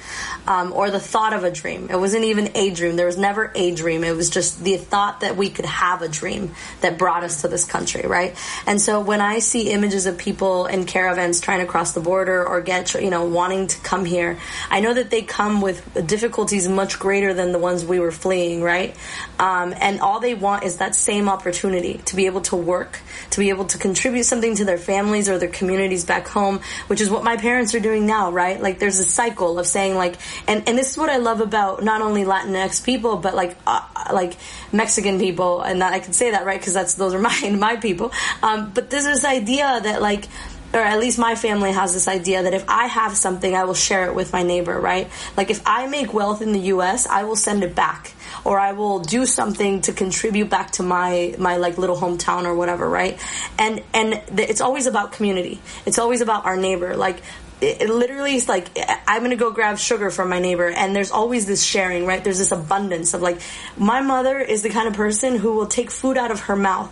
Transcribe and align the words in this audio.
um, 0.48 0.74
or 0.74 0.92
the 0.92 1.00
thought 1.00 1.34
of 1.34 1.44
a 1.44 1.52
dream. 1.52 1.90
It 1.90 2.00
wasn't 2.00 2.26
even 2.26 2.52
a 2.56 2.70
dream. 2.72 2.96
There 2.96 3.06
was 3.06 3.18
never 3.18 3.52
a 3.56 3.74
dream. 3.74 4.04
It 4.04 4.16
was 4.16 4.30
just 4.30 4.64
the 4.64 4.78
thought 4.78 5.22
that 5.22 5.38
we 5.38 5.50
could 5.50 5.66
have 5.66 6.02
a 6.02 6.08
dream 6.08 6.54
that 6.82 6.98
brought 6.98 7.24
us 7.24 7.42
to 7.42 7.48
this 7.48 7.66
country, 7.66 8.04
right? 8.06 8.36
And 8.68 8.80
so 8.80 9.02
when 9.02 9.22
I 9.22 9.40
see 9.40 9.72
images 9.72 10.06
of 10.06 10.18
people 10.18 10.68
in 10.68 10.86
caravans 10.86 11.40
trying 11.40 11.60
to 11.60 11.66
cross 11.66 11.94
the 11.94 12.00
border 12.00 12.48
or 12.48 12.62
get, 12.62 12.94
you 12.94 13.10
know, 13.10 13.26
wanting 13.26 13.68
to 13.68 13.80
come 13.82 14.06
here, 14.06 14.38
I 14.70 14.82
know 14.82 14.94
that 14.94 15.10
they 15.10 15.24
come 15.24 15.62
with 15.62 16.06
difficulties 16.08 16.68
much 16.68 17.00
greater 17.00 17.34
than 17.34 17.52
the 17.52 17.60
ones 17.60 17.84
we 17.84 18.00
were 18.00 18.12
fleeing, 18.12 18.62
right? 18.62 18.96
Um, 19.40 19.74
and 19.80 20.00
all 20.00 20.20
they 20.20 20.36
want 20.36 20.64
is 20.64 20.78
that 20.78 20.96
same 20.96 21.28
opportunity 21.28 22.02
to 22.06 22.16
be 22.16 22.28
able 22.28 22.42
to 22.42 22.56
work, 22.56 23.00
to 23.32 23.40
be 23.40 23.47
be 23.48 23.52
able 23.52 23.66
to 23.66 23.78
contribute 23.78 24.26
something 24.26 24.56
to 24.56 24.66
their 24.66 24.78
families 24.78 25.30
or 25.30 25.38
their 25.38 25.48
communities 25.48 26.04
back 26.04 26.28
home, 26.28 26.60
which 26.88 27.00
is 27.00 27.10
what 27.10 27.24
my 27.24 27.38
parents 27.38 27.74
are 27.74 27.80
doing 27.80 28.06
now, 28.06 28.30
right? 28.30 28.62
Like 28.62 28.78
there's 28.78 29.00
a 29.00 29.06
cycle 29.06 29.58
of 29.58 29.66
saying 29.66 29.96
like, 29.96 30.16
and, 30.48 30.68
and 30.68 30.78
this 30.78 30.92
is 30.92 30.98
what 30.98 31.10
I 31.10 31.16
love 31.18 31.40
about 31.40 31.82
not 31.82 32.02
only 32.02 32.26
Latinx 32.26 32.84
people, 32.84 33.16
but 33.16 33.36
like, 33.36 33.58
uh, 33.66 33.82
like 34.12 34.36
Mexican 34.74 35.18
people, 35.18 35.62
and 35.62 35.82
that 35.82 35.94
I 35.94 36.00
can 36.00 36.12
say 36.12 36.32
that, 36.32 36.46
right? 36.46 36.62
Cause 36.62 36.74
that's, 36.74 36.96
those 36.96 37.14
are 37.14 37.20
my, 37.32 37.56
my 37.58 37.78
people. 37.78 38.12
Um, 38.44 38.72
but 38.74 38.90
there's 38.90 39.06
this 39.06 39.24
idea 39.24 39.80
that 39.82 40.02
like, 40.02 40.26
or 40.74 40.82
at 40.82 41.00
least 41.00 41.18
my 41.18 41.36
family 41.36 41.72
has 41.72 41.94
this 41.94 42.10
idea 42.10 42.44
that 42.44 42.54
if 42.54 42.66
I 42.68 42.88
have 42.88 43.16
something, 43.16 43.56
I 43.56 43.64
will 43.64 43.74
share 43.74 44.08
it 44.08 44.16
with 44.16 44.34
my 44.34 44.44
neighbor, 44.44 44.78
right? 44.78 45.10
Like 45.38 45.50
if 45.50 45.62
I 45.66 45.88
make 45.88 46.14
wealth 46.14 46.42
in 46.42 46.52
the 46.52 46.60
US, 46.76 47.08
I 47.08 47.24
will 47.24 47.38
send 47.38 47.64
it 47.64 47.74
back 47.74 48.14
or 48.48 48.58
I 48.58 48.72
will 48.72 49.00
do 49.00 49.26
something 49.26 49.82
to 49.82 49.92
contribute 49.92 50.50
back 50.50 50.72
to 50.72 50.84
my 50.84 51.36
my 51.38 51.58
like 51.58 51.78
little 51.78 51.98
hometown 51.98 52.46
or 52.46 52.56
whatever, 52.56 52.90
right? 52.90 53.20
And 53.60 53.84
and 53.94 54.24
it's 54.40 54.62
always 54.62 54.88
about 54.88 55.12
community. 55.12 55.60
It's 55.86 56.00
always 56.00 56.22
about 56.22 56.46
our 56.46 56.56
neighbor. 56.56 56.96
Like 56.96 57.18
it, 57.60 57.82
it 57.82 57.90
literally 57.90 58.36
is 58.36 58.48
like 58.48 58.70
I'm 59.06 59.22
gonna 59.22 59.36
go 59.36 59.52
grab 59.52 59.78
sugar 59.78 60.10
from 60.12 60.30
my 60.30 60.40
neighbor, 60.40 60.70
and 60.70 60.96
there's 60.96 61.12
always 61.12 61.46
this 61.46 61.62
sharing, 61.62 62.06
right? 62.06 62.24
There's 62.24 62.38
this 62.38 62.54
abundance 62.54 63.14
of 63.14 63.22
like 63.22 63.42
my 63.76 64.00
mother 64.00 64.40
is 64.40 64.64
the 64.64 64.70
kind 64.70 64.88
of 64.88 64.94
person 64.94 65.36
who 65.36 65.52
will 65.52 65.68
take 65.68 65.92
food 65.92 66.18
out 66.18 66.32
of 66.32 66.40
her 66.42 66.56
mouth 66.56 66.90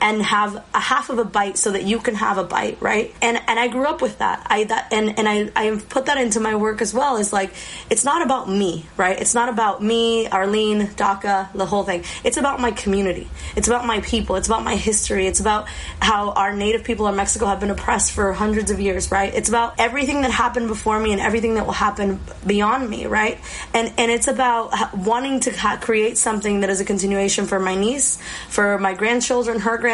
and 0.00 0.22
have 0.22 0.64
a 0.74 0.80
half 0.80 1.10
of 1.10 1.18
a 1.18 1.24
bite 1.24 1.58
so 1.58 1.72
that 1.72 1.82
you 1.84 1.98
can 1.98 2.14
have 2.14 2.38
a 2.38 2.44
bite, 2.44 2.80
right? 2.80 3.14
And 3.20 3.38
and 3.46 3.58
I 3.58 3.68
grew 3.68 3.86
up 3.86 4.00
with 4.00 4.18
that. 4.18 4.46
I 4.48 4.64
that 4.64 4.92
and 4.92 5.18
and 5.18 5.28
I 5.28 5.50
I 5.56 5.80
put 5.88 6.06
that 6.06 6.18
into 6.18 6.40
my 6.40 6.54
work 6.54 6.80
as 6.80 6.94
well. 6.94 7.16
Is 7.16 7.32
like 7.32 7.50
it's 7.90 8.04
not 8.04 8.22
about 8.22 8.48
me, 8.48 8.86
right? 8.96 9.20
It's 9.20 9.34
not 9.34 9.48
about 9.48 9.82
me, 9.82 10.28
Arlene, 10.28 10.88
DACA, 10.88 11.52
the 11.52 11.66
whole 11.66 11.84
thing. 11.84 12.04
It's 12.24 12.36
about 12.36 12.60
my 12.60 12.70
community. 12.70 13.28
It's 13.56 13.66
about 13.66 13.86
my 13.86 14.00
people. 14.00 14.36
It's 14.36 14.46
about 14.46 14.62
my 14.62 14.76
history. 14.76 15.26
It's 15.26 15.40
about 15.40 15.68
how 16.00 16.30
our 16.32 16.54
native 16.54 16.84
people 16.84 17.08
in 17.08 17.16
Mexico 17.16 17.46
have 17.46 17.60
been 17.60 17.70
oppressed 17.70 18.12
for 18.12 18.32
hundreds 18.32 18.70
of 18.70 18.80
years, 18.80 19.10
right? 19.10 19.34
It's 19.34 19.48
about 19.48 19.74
everything 19.78 20.22
that 20.22 20.30
happened 20.30 20.68
before 20.68 21.00
me 21.00 21.12
and 21.12 21.20
everything 21.20 21.54
that 21.54 21.66
will 21.66 21.72
happen 21.72 22.20
beyond 22.46 22.88
me, 22.88 23.06
right? 23.06 23.38
And 23.74 23.92
and 23.98 24.10
it's 24.10 24.28
about 24.28 24.96
wanting 24.96 25.40
to 25.40 25.78
create 25.80 26.18
something 26.18 26.60
that 26.60 26.70
is 26.70 26.80
a 26.80 26.84
continuation 26.84 27.46
for 27.46 27.58
my 27.58 27.74
niece, 27.74 28.18
for 28.48 28.78
my 28.78 28.94
grandchildren, 28.94 29.60
her 29.60 29.70
grandchildren. 29.76 29.87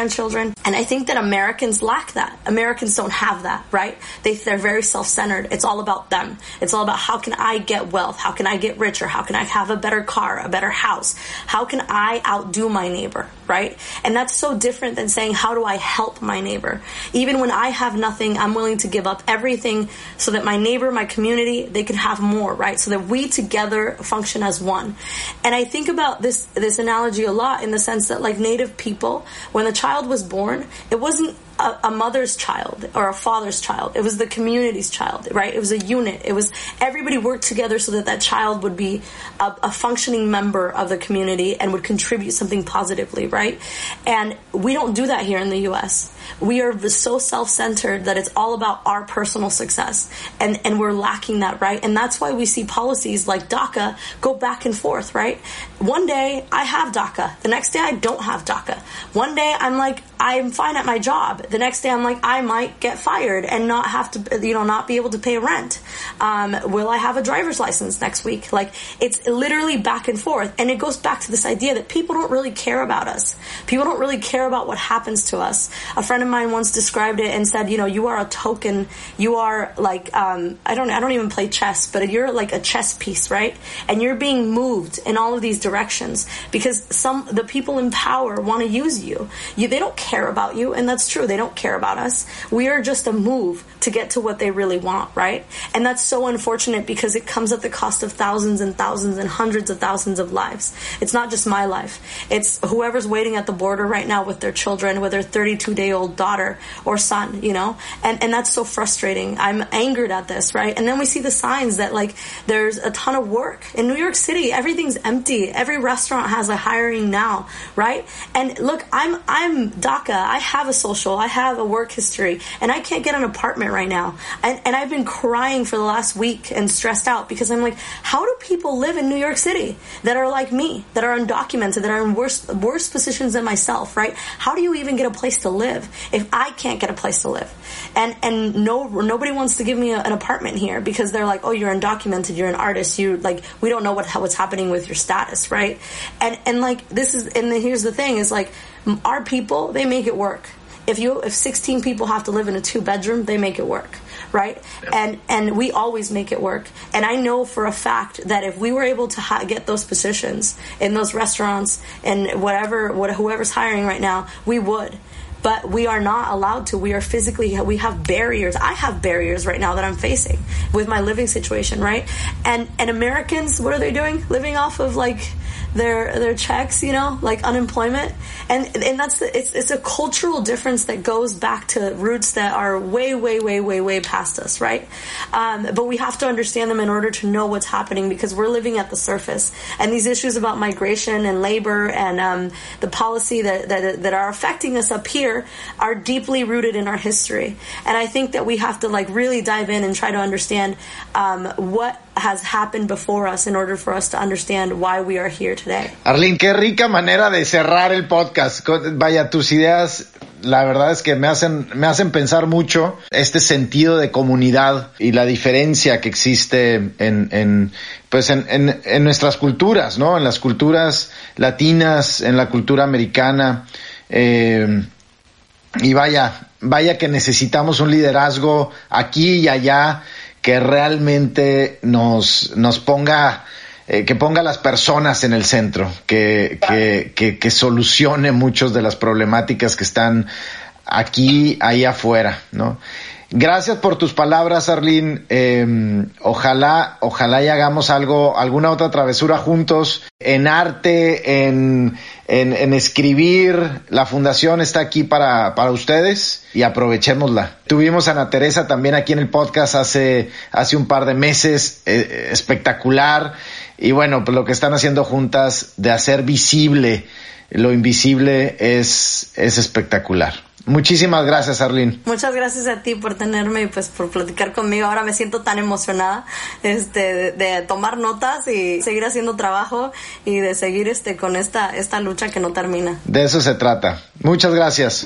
And 0.65 0.75
I 0.75 0.83
think 0.83 1.07
that 1.07 1.17
Americans 1.17 1.81
lack 1.81 2.13
that. 2.13 2.37
Americans 2.45 2.95
don't 2.95 3.11
have 3.11 3.43
that, 3.43 3.65
right? 3.71 3.97
They, 4.23 4.35
they're 4.35 4.57
very 4.57 4.83
self-centered. 4.83 5.49
It's 5.51 5.63
all 5.63 5.79
about 5.79 6.09
them. 6.09 6.37
It's 6.59 6.73
all 6.73 6.83
about 6.83 6.97
how 6.97 7.17
can 7.19 7.33
I 7.33 7.59
get 7.59 7.91
wealth? 7.91 8.17
How 8.17 8.31
can 8.33 8.45
I 8.45 8.57
get 8.57 8.77
richer? 8.77 9.07
How 9.07 9.23
can 9.23 9.35
I 9.35 9.43
have 9.43 9.69
a 9.69 9.77
better 9.77 10.03
car, 10.03 10.39
a 10.39 10.49
better 10.49 10.69
house? 10.69 11.15
How 11.47 11.65
can 11.65 11.81
I 11.87 12.21
outdo 12.25 12.67
my 12.67 12.89
neighbor, 12.89 13.29
right? 13.47 13.77
And 14.03 14.15
that's 14.15 14.33
so 14.33 14.57
different 14.57 14.95
than 14.95 15.07
saying, 15.07 15.33
how 15.33 15.55
do 15.55 15.63
I 15.63 15.77
help 15.77 16.21
my 16.21 16.41
neighbor? 16.41 16.81
Even 17.13 17.39
when 17.39 17.51
I 17.51 17.69
have 17.69 17.97
nothing, 17.97 18.37
I'm 18.37 18.53
willing 18.53 18.77
to 18.79 18.87
give 18.87 19.07
up 19.07 19.23
everything 19.27 19.89
so 20.17 20.31
that 20.31 20.43
my 20.43 20.57
neighbor, 20.57 20.91
my 20.91 21.05
community, 21.05 21.65
they 21.65 21.83
can 21.83 21.95
have 21.95 22.19
more, 22.19 22.53
right? 22.53 22.79
So 22.79 22.91
that 22.91 23.05
we 23.07 23.29
together 23.29 23.91
function 24.01 24.43
as 24.43 24.61
one. 24.61 24.95
And 25.43 25.55
I 25.55 25.63
think 25.63 25.87
about 25.87 26.21
this, 26.21 26.45
this 26.53 26.79
analogy 26.79 27.23
a 27.23 27.31
lot 27.31 27.63
in 27.63 27.71
the 27.71 27.79
sense 27.79 28.09
that 28.09 28.21
like 28.21 28.37
native 28.39 28.75
people, 28.75 29.25
when 29.53 29.63
the 29.63 29.71
child 29.71 29.84
was 30.07 30.23
born, 30.23 30.65
it 30.89 30.99
wasn't 30.99 31.35
a, 31.59 31.77
a, 31.85 31.91
mother's 31.91 32.35
child 32.35 32.89
or 32.95 33.09
a 33.09 33.13
father's 33.13 33.61
child. 33.61 33.95
It 33.95 34.01
was 34.01 34.17
the 34.17 34.27
community's 34.27 34.89
child, 34.89 35.27
right? 35.31 35.53
It 35.53 35.59
was 35.59 35.71
a 35.71 35.77
unit. 35.77 36.21
It 36.25 36.33
was 36.33 36.51
everybody 36.81 37.17
worked 37.17 37.43
together 37.43 37.79
so 37.79 37.93
that 37.93 38.05
that 38.05 38.21
child 38.21 38.63
would 38.63 38.75
be 38.75 39.01
a, 39.39 39.55
a 39.63 39.71
functioning 39.71 40.31
member 40.31 40.69
of 40.69 40.89
the 40.89 40.97
community 40.97 41.55
and 41.59 41.71
would 41.73 41.83
contribute 41.83 42.31
something 42.31 42.63
positively, 42.63 43.27
right? 43.27 43.59
And 44.05 44.35
we 44.51 44.73
don't 44.73 44.93
do 44.93 45.07
that 45.07 45.25
here 45.25 45.39
in 45.39 45.49
the 45.49 45.59
U.S. 45.59 46.14
We 46.39 46.61
are 46.61 46.77
so 46.89 47.19
self-centered 47.19 48.05
that 48.05 48.17
it's 48.17 48.29
all 48.35 48.53
about 48.53 48.81
our 48.85 49.03
personal 49.03 49.49
success, 49.49 50.09
and 50.39 50.59
and 50.65 50.79
we're 50.79 50.93
lacking 50.93 51.39
that, 51.39 51.61
right? 51.61 51.83
And 51.83 51.95
that's 51.95 52.19
why 52.19 52.33
we 52.33 52.45
see 52.45 52.65
policies 52.65 53.27
like 53.27 53.49
DACA 53.49 53.97
go 54.21 54.33
back 54.33 54.65
and 54.65 54.75
forth, 54.75 55.15
right? 55.15 55.39
One 55.79 56.05
day 56.05 56.45
I 56.51 56.63
have 56.63 56.93
DACA, 56.93 57.39
the 57.41 57.49
next 57.49 57.71
day 57.71 57.79
I 57.79 57.93
don't 57.93 58.21
have 58.21 58.45
DACA. 58.45 58.79
One 59.13 59.35
day 59.35 59.55
I'm 59.57 59.77
like 59.77 60.01
I'm 60.19 60.51
fine 60.51 60.75
at 60.75 60.85
my 60.85 60.99
job 60.99 61.45
the 61.49 61.59
next 61.59 61.81
day 61.81 61.89
I'm 61.89 62.03
like, 62.03 62.19
I 62.23 62.41
might 62.41 62.79
get 62.79 62.99
fired 62.99 63.45
and 63.45 63.67
not 63.67 63.87
have 63.87 64.11
to, 64.11 64.45
you 64.45 64.53
know, 64.53 64.63
not 64.63 64.87
be 64.87 64.95
able 64.97 65.09
to 65.11 65.19
pay 65.19 65.37
rent. 65.37 65.81
Um, 66.19 66.55
will 66.71 66.89
I 66.89 66.97
have 66.97 67.17
a 67.17 67.21
driver's 67.21 67.59
license 67.59 68.01
next 68.01 68.23
week? 68.23 68.51
Like, 68.51 68.73
it's 68.99 69.25
literally 69.27 69.77
back 69.77 70.07
and 70.07 70.19
forth. 70.19 70.53
And 70.57 70.69
it 70.69 70.77
goes 70.77 70.97
back 70.97 71.21
to 71.21 71.31
this 71.31 71.45
idea 71.45 71.75
that 71.75 71.87
people 71.87 72.15
don't 72.15 72.31
really 72.31 72.51
care 72.51 72.81
about 72.81 73.07
us. 73.07 73.35
People 73.67 73.85
don't 73.85 73.99
really 73.99 74.17
care 74.17 74.47
about 74.47 74.67
what 74.67 74.77
happens 74.77 75.25
to 75.31 75.37
us. 75.37 75.69
A 75.95 76.03
friend 76.03 76.14
of 76.23 76.29
mine 76.29 76.51
once 76.51 76.71
described 76.71 77.19
it 77.19 77.27
and 77.27 77.47
said, 77.47 77.69
you 77.69 77.77
know, 77.77 77.85
you 77.85 78.07
are 78.07 78.19
a 78.19 78.25
token. 78.25 78.87
You 79.17 79.35
are 79.35 79.73
like, 79.77 80.13
um, 80.15 80.57
I 80.65 80.75
don't, 80.75 80.89
I 80.89 80.99
don't 80.99 81.11
even 81.11 81.29
play 81.29 81.49
chess, 81.49 81.91
but 81.91 82.09
you're 82.09 82.31
like 82.31 82.53
a 82.53 82.59
chess 82.59 82.97
piece, 82.97 83.31
right? 83.31 83.55
And 83.87 84.01
you're 84.01 84.15
being 84.15 84.51
moved 84.51 84.99
in 85.05 85.17
all 85.17 85.33
of 85.33 85.41
these 85.41 85.59
directions 85.59 86.27
because 86.51 86.83
some, 86.95 87.27
the 87.31 87.43
people 87.43 87.79
in 87.79 87.91
power 87.91 88.39
want 88.39 88.61
to 88.61 88.67
use 88.67 89.03
you. 89.03 89.29
You, 89.55 89.67
they 89.67 89.79
don't 89.79 89.95
care 89.97 90.27
about 90.27 90.55
you. 90.55 90.73
And 90.73 90.87
that's 90.87 91.09
true. 91.09 91.27
They 91.27 91.37
don't 91.37 91.55
care 91.55 91.75
about 91.75 91.97
us. 91.97 92.25
We 92.51 92.67
are 92.67 92.81
just 92.81 93.07
a 93.07 93.13
move 93.13 93.63
to 93.81 93.91
get 93.91 94.11
to 94.11 94.21
what 94.21 94.39
they 94.39 94.51
really 94.51 94.77
want, 94.77 95.15
right? 95.15 95.45
And 95.73 95.85
that's 95.85 96.01
so 96.01 96.27
unfortunate 96.27 96.85
because 96.85 97.15
it 97.15 97.25
comes 97.25 97.51
at 97.51 97.61
the 97.61 97.69
cost 97.69 98.03
of 98.03 98.11
thousands 98.11 98.61
and 98.61 98.75
thousands 98.75 99.17
and 99.17 99.29
hundreds 99.29 99.69
of 99.69 99.79
thousands 99.79 100.19
of 100.19 100.33
lives. 100.33 100.75
It's 101.01 101.13
not 101.13 101.29
just 101.29 101.47
my 101.47 101.65
life. 101.65 102.01
It's 102.29 102.59
whoever's 102.65 103.07
waiting 103.07 103.35
at 103.35 103.45
the 103.45 103.51
border 103.51 103.85
right 103.85 104.07
now 104.07 104.23
with 104.23 104.39
their 104.39 104.51
children, 104.51 105.01
with 105.01 105.11
their 105.11 105.21
32 105.21 105.73
day 105.73 105.91
old 105.91 106.04
daughter 106.07 106.57
or 106.83 106.97
son, 106.97 107.43
you 107.43 107.53
know? 107.53 107.77
And, 108.03 108.21
and 108.23 108.33
that's 108.33 108.51
so 108.51 108.63
frustrating. 108.63 109.37
I'm 109.37 109.63
angered 109.71 110.11
at 110.11 110.27
this, 110.27 110.53
right? 110.53 110.77
And 110.77 110.87
then 110.87 110.99
we 110.99 111.05
see 111.05 111.19
the 111.19 111.31
signs 111.31 111.77
that 111.77 111.93
like 111.93 112.15
there's 112.47 112.77
a 112.77 112.91
ton 112.91 113.15
of 113.15 113.29
work. 113.29 113.65
In 113.75 113.87
New 113.87 113.95
York 113.95 114.15
City, 114.15 114.51
everything's 114.51 114.97
empty. 114.97 115.49
Every 115.49 115.79
restaurant 115.79 116.29
has 116.29 116.49
a 116.49 116.55
hiring 116.55 117.09
now, 117.09 117.47
right? 117.75 118.05
And 118.33 118.57
look, 118.59 118.85
I'm, 118.91 119.21
I'm 119.27 119.71
DACA. 119.71 120.13
I 120.13 120.39
have 120.39 120.67
a 120.67 120.73
social. 120.73 121.17
I 121.17 121.27
have 121.27 121.57
a 121.57 121.65
work 121.65 121.91
history 121.91 122.39
and 122.61 122.71
I 122.71 122.79
can't 122.79 123.03
get 123.03 123.15
an 123.15 123.23
apartment 123.23 123.71
right 123.71 123.89
now. 123.89 124.17
And, 124.43 124.61
and 124.65 124.75
I've 124.75 124.89
been 124.89 125.05
crying 125.05 125.65
for 125.65 125.77
the 125.77 125.83
last 125.83 126.15
week 126.15 126.51
and 126.51 126.69
stressed 126.69 127.07
out 127.07 127.29
because 127.29 127.51
I'm 127.51 127.61
like, 127.61 127.77
how 128.03 128.25
do 128.25 128.35
people 128.39 128.77
live 128.77 128.97
in 128.97 129.09
New 129.09 129.15
York 129.15 129.37
City 129.37 129.77
that 130.03 130.17
are 130.17 130.29
like 130.29 130.51
me, 130.51 130.85
that 130.93 131.03
are 131.03 131.17
undocumented, 131.17 131.81
that 131.81 131.91
are 131.91 132.03
in 132.03 132.13
worse, 132.13 132.47
worse 132.47 132.89
positions 132.89 133.33
than 133.33 133.43
myself, 133.43 133.97
right? 133.97 134.13
How 134.15 134.55
do 134.55 134.61
you 134.61 134.75
even 134.75 134.95
get 134.95 135.05
a 135.05 135.11
place 135.11 135.39
to 135.39 135.49
live 135.49 135.87
if 136.11 136.27
I 136.33 136.51
can't 136.51 136.79
get 136.79 136.89
a 136.89 136.93
place 136.93 137.21
to 137.23 137.29
live? 137.29 137.53
And, 137.95 138.15
and 138.21 138.65
no, 138.65 138.87
nobody 138.87 139.31
wants 139.31 139.57
to 139.57 139.63
give 139.63 139.77
me 139.77 139.91
a, 139.91 139.99
an 139.99 140.11
apartment 140.11 140.57
here 140.57 140.81
because 140.81 141.11
they're 141.11 141.25
like, 141.25 141.41
oh, 141.43 141.51
you're 141.51 141.73
undocumented, 141.73 142.37
you're 142.37 142.49
an 142.49 142.55
artist, 142.55 142.99
you 142.99 143.17
like, 143.17 143.43
we 143.61 143.69
don't 143.69 143.83
know 143.83 143.93
what, 143.93 144.07
what's 144.15 144.35
happening 144.35 144.69
with 144.69 144.87
your 144.87 144.95
status, 144.95 145.51
right? 145.51 145.79
And, 146.21 146.39
and 146.45 146.61
like, 146.61 146.87
this 146.89 147.13
is, 147.13 147.27
and 147.27 147.51
here's 147.51 147.83
the 147.83 147.93
thing 147.93 148.17
is 148.17 148.31
like, 148.31 148.51
our 149.03 149.23
people, 149.23 149.71
they 149.71 149.85
make 149.85 150.07
it 150.07 150.15
work 150.15 150.47
if 150.87 150.99
you 150.99 151.21
if 151.21 151.33
16 151.33 151.81
people 151.81 152.07
have 152.07 152.25
to 152.25 152.31
live 152.31 152.47
in 152.47 152.55
a 152.55 152.61
two 152.61 152.81
bedroom 152.81 153.25
they 153.25 153.37
make 153.37 153.59
it 153.59 153.65
work 153.65 153.97
right 154.31 154.61
yeah. 154.83 154.89
and 154.93 155.19
and 155.27 155.57
we 155.57 155.71
always 155.71 156.11
make 156.11 156.31
it 156.31 156.41
work 156.41 156.67
and 156.93 157.05
i 157.05 157.15
know 157.15 157.45
for 157.45 157.65
a 157.65 157.71
fact 157.71 158.27
that 158.27 158.43
if 158.43 158.57
we 158.57 158.71
were 158.71 158.83
able 158.83 159.07
to 159.07 159.21
ha- 159.21 159.43
get 159.45 159.65
those 159.65 159.83
positions 159.83 160.57
in 160.79 160.93
those 160.93 161.13
restaurants 161.13 161.81
and 162.03 162.41
whatever 162.41 162.91
what 162.93 163.11
whoever's 163.13 163.51
hiring 163.51 163.85
right 163.85 164.01
now 164.01 164.27
we 164.45 164.59
would 164.59 164.97
but 165.45 165.69
we 165.69 165.85
are 165.85 166.01
not 166.01 166.31
allowed 166.31 166.65
to 166.65 166.75
we 166.75 166.93
are 166.93 167.01
physically 167.01 167.61
we 167.61 167.77
have 167.77 168.01
barriers 168.01 168.55
i 168.55 168.73
have 168.73 168.99
barriers 168.99 169.45
right 169.45 169.59
now 169.59 169.75
that 169.75 169.83
i'm 169.83 169.95
facing 169.95 170.39
with 170.73 170.87
my 170.87 171.01
living 171.01 171.27
situation 171.27 171.79
right? 171.79 172.09
And 172.43 172.67
and 172.79 172.89
americans 172.89 173.61
what 173.61 173.73
are 173.73 173.79
they 173.79 173.91
doing? 173.91 174.25
Living 174.27 174.57
off 174.57 174.79
of 174.79 174.95
like 174.95 175.31
their 175.75 176.17
their 176.17 176.33
checks, 176.33 176.81
you 176.81 176.93
know, 176.93 177.19
like 177.21 177.43
unemployment, 177.43 178.13
and 178.49 178.65
and 178.77 178.97
that's 178.97 179.19
the, 179.19 179.37
it's 179.37 179.53
it's 179.53 179.71
a 179.71 179.77
cultural 179.77 180.41
difference 180.41 180.85
that 180.85 181.03
goes 181.03 181.33
back 181.33 181.67
to 181.69 181.93
roots 181.95 182.31
that 182.33 182.53
are 182.53 182.79
way 182.79 183.13
way 183.13 183.39
way 183.41 183.59
way 183.59 183.81
way 183.81 183.99
past 183.99 184.39
us, 184.39 184.61
right? 184.61 184.87
Um, 185.33 185.67
but 185.75 185.85
we 185.85 185.97
have 185.97 186.17
to 186.19 186.27
understand 186.27 186.71
them 186.71 186.79
in 186.79 186.87
order 186.87 187.11
to 187.11 187.27
know 187.27 187.47
what's 187.47 187.65
happening 187.65 188.07
because 188.07 188.33
we're 188.33 188.47
living 188.47 188.77
at 188.77 188.89
the 188.89 188.95
surface, 188.95 189.51
and 189.77 189.91
these 189.91 190.05
issues 190.05 190.37
about 190.37 190.57
migration 190.57 191.25
and 191.25 191.41
labor 191.41 191.89
and 191.89 192.19
um, 192.21 192.51
the 192.79 192.87
policy 192.87 193.41
that, 193.41 193.67
that 193.67 194.01
that 194.03 194.13
are 194.13 194.29
affecting 194.29 194.77
us 194.77 194.91
up 194.91 195.05
here 195.07 195.45
are 195.77 195.93
deeply 195.93 196.45
rooted 196.45 196.77
in 196.77 196.87
our 196.87 196.97
history, 196.97 197.57
and 197.85 197.97
I 197.97 198.07
think 198.07 198.31
that 198.31 198.45
we 198.45 198.57
have 198.57 198.79
to 198.79 198.87
like 198.87 199.09
really 199.09 199.41
dive 199.41 199.69
in 199.69 199.83
and 199.83 199.93
try 199.93 200.11
to 200.11 200.17
understand 200.17 200.77
um, 201.13 201.47
what 201.57 202.01
has 202.15 202.41
happened 202.41 202.87
before 202.87 203.27
us 203.27 203.47
in 203.47 203.55
order 203.55 203.75
for 203.77 203.93
us 203.93 204.09
to 204.09 204.17
understand 204.17 204.79
why 204.79 205.01
we 205.01 205.17
are 205.17 205.29
here 205.29 205.55
today. 205.55 205.91
Arlene, 206.05 206.37
qué 206.37 206.53
rica 206.53 206.87
manera 206.87 207.29
de 207.29 207.43
cerrar 207.45 207.91
el 207.91 208.07
podcast. 208.07 208.67
Vaya, 208.93 209.29
tus 209.29 209.51
ideas, 209.51 210.11
la 210.41 210.63
verdad 210.63 210.91
es 210.91 211.01
que 211.01 211.15
me 211.15 211.27
hacen, 211.27 211.67
me 211.75 211.87
hacen 211.87 212.11
pensar 212.11 212.47
mucho 212.47 212.97
este 213.11 213.39
sentido 213.39 213.97
de 213.97 214.11
comunidad 214.11 214.91
y 214.99 215.11
la 215.11 215.25
diferencia 215.25 215.99
que 215.99 216.09
existe 216.09 216.75
en, 216.75 217.29
en 217.31 217.71
pues 218.09 218.29
en, 218.29 218.45
en, 218.49 218.81
en 218.85 219.03
nuestras 219.03 219.37
culturas, 219.37 219.97
¿no? 219.97 220.17
En 220.17 220.23
las 220.23 220.39
culturas 220.39 221.11
latinas, 221.35 222.21
en 222.21 222.37
la 222.37 222.49
cultura 222.49 222.83
americana. 222.83 223.65
Eh, 224.09 224.85
y 225.81 225.93
vaya, 225.93 226.47
vaya 226.61 226.97
que 226.97 227.07
necesitamos 227.07 227.79
un 227.79 227.91
liderazgo 227.91 228.71
aquí 228.89 229.39
y 229.39 229.47
allá 229.47 230.03
que 230.45 230.59
realmente 230.59 231.79
nos, 231.81 232.55
nos 232.55 232.77
ponga, 232.77 233.45
eh, 233.87 234.05
que 234.05 234.13
ponga 234.13 234.41
a 234.41 234.43
las 234.43 234.59
personas 234.59 235.23
en 235.23 235.33
el 235.33 235.43
centro, 235.43 235.91
que, 236.05 236.59
que, 237.15 237.39
que, 237.39 237.49
solucione 237.49 238.31
muchas 238.31 238.71
de 238.71 238.83
las 238.83 238.95
problemáticas 238.95 239.75
que 239.75 239.83
están 239.83 240.27
aquí, 240.85 241.57
ahí 241.61 241.83
afuera, 241.83 242.41
¿no? 242.51 242.77
Gracias 243.31 243.77
por 243.77 243.97
tus 243.97 244.13
palabras, 244.13 244.69
Arlene. 244.69 245.23
Em, 245.29 246.09
ojalá, 246.21 246.97
ojalá 247.01 247.43
y 247.43 247.47
hagamos 247.47 247.89
algo, 247.89 248.37
alguna 248.37 248.69
otra 248.71 248.91
travesura 248.91 249.37
juntos 249.37 250.03
en 250.19 250.47
arte, 250.47 251.47
en, 251.47 251.97
en, 252.27 252.73
escribir. 252.73 253.81
La 253.89 254.05
fundación 254.05 254.61
está 254.61 254.79
aquí 254.79 255.03
para, 255.03 255.55
para 255.55 255.71
ustedes 255.71 256.45
y 256.53 256.61
aprovechémosla. 256.61 257.57
Tuvimos 257.67 258.07
a 258.07 258.11
Ana 258.11 258.29
Teresa 258.29 258.67
también 258.67 258.95
aquí 258.95 259.13
en 259.13 259.19
el 259.19 259.29
podcast 259.29 259.75
hace, 259.75 260.29
hace 260.51 260.77
un 260.77 260.87
par 260.87 261.05
de 261.05 261.15
meses, 261.15 261.81
eh, 261.85 262.29
espectacular. 262.31 263.33
Y 263.77 263.91
bueno, 263.91 264.23
pues 264.23 264.35
lo 264.35 264.45
que 264.45 264.51
están 264.51 264.73
haciendo 264.73 265.03
juntas 265.03 265.73
de 265.77 265.91
hacer 265.91 266.23
visible 266.23 267.05
lo 267.49 267.71
invisible 267.71 268.55
es, 268.59 269.31
es 269.35 269.57
espectacular. 269.57 270.44
Muchísimas 270.65 271.25
gracias, 271.25 271.61
Arlene. 271.61 271.99
Muchas 272.05 272.33
gracias 272.33 272.67
a 272.67 272.81
ti 272.81 272.95
por 272.95 273.15
tenerme 273.15 273.63
y 273.63 273.67
pues 273.67 273.89
por 273.89 274.09
platicar 274.09 274.53
conmigo. 274.53 274.87
Ahora 274.87 275.03
me 275.03 275.13
siento 275.13 275.41
tan 275.41 275.59
emocionada 275.59 276.25
este, 276.63 277.31
de, 277.31 277.61
tomar 277.61 277.97
notas 277.97 278.47
y 278.47 278.81
seguir 278.81 279.05
haciendo 279.05 279.35
trabajo 279.35 279.91
y 280.25 280.39
de 280.39 280.55
seguir 280.55 280.87
este, 280.87 281.15
con 281.17 281.35
esta, 281.35 281.75
esta 281.75 281.99
lucha 281.99 282.29
que 282.29 282.39
no 282.39 282.51
termina. 282.51 282.99
De 283.05 283.23
eso 283.23 283.41
se 283.41 283.53
trata. 283.53 284.01
Muchas 284.21 284.53
gracias. 284.53 285.05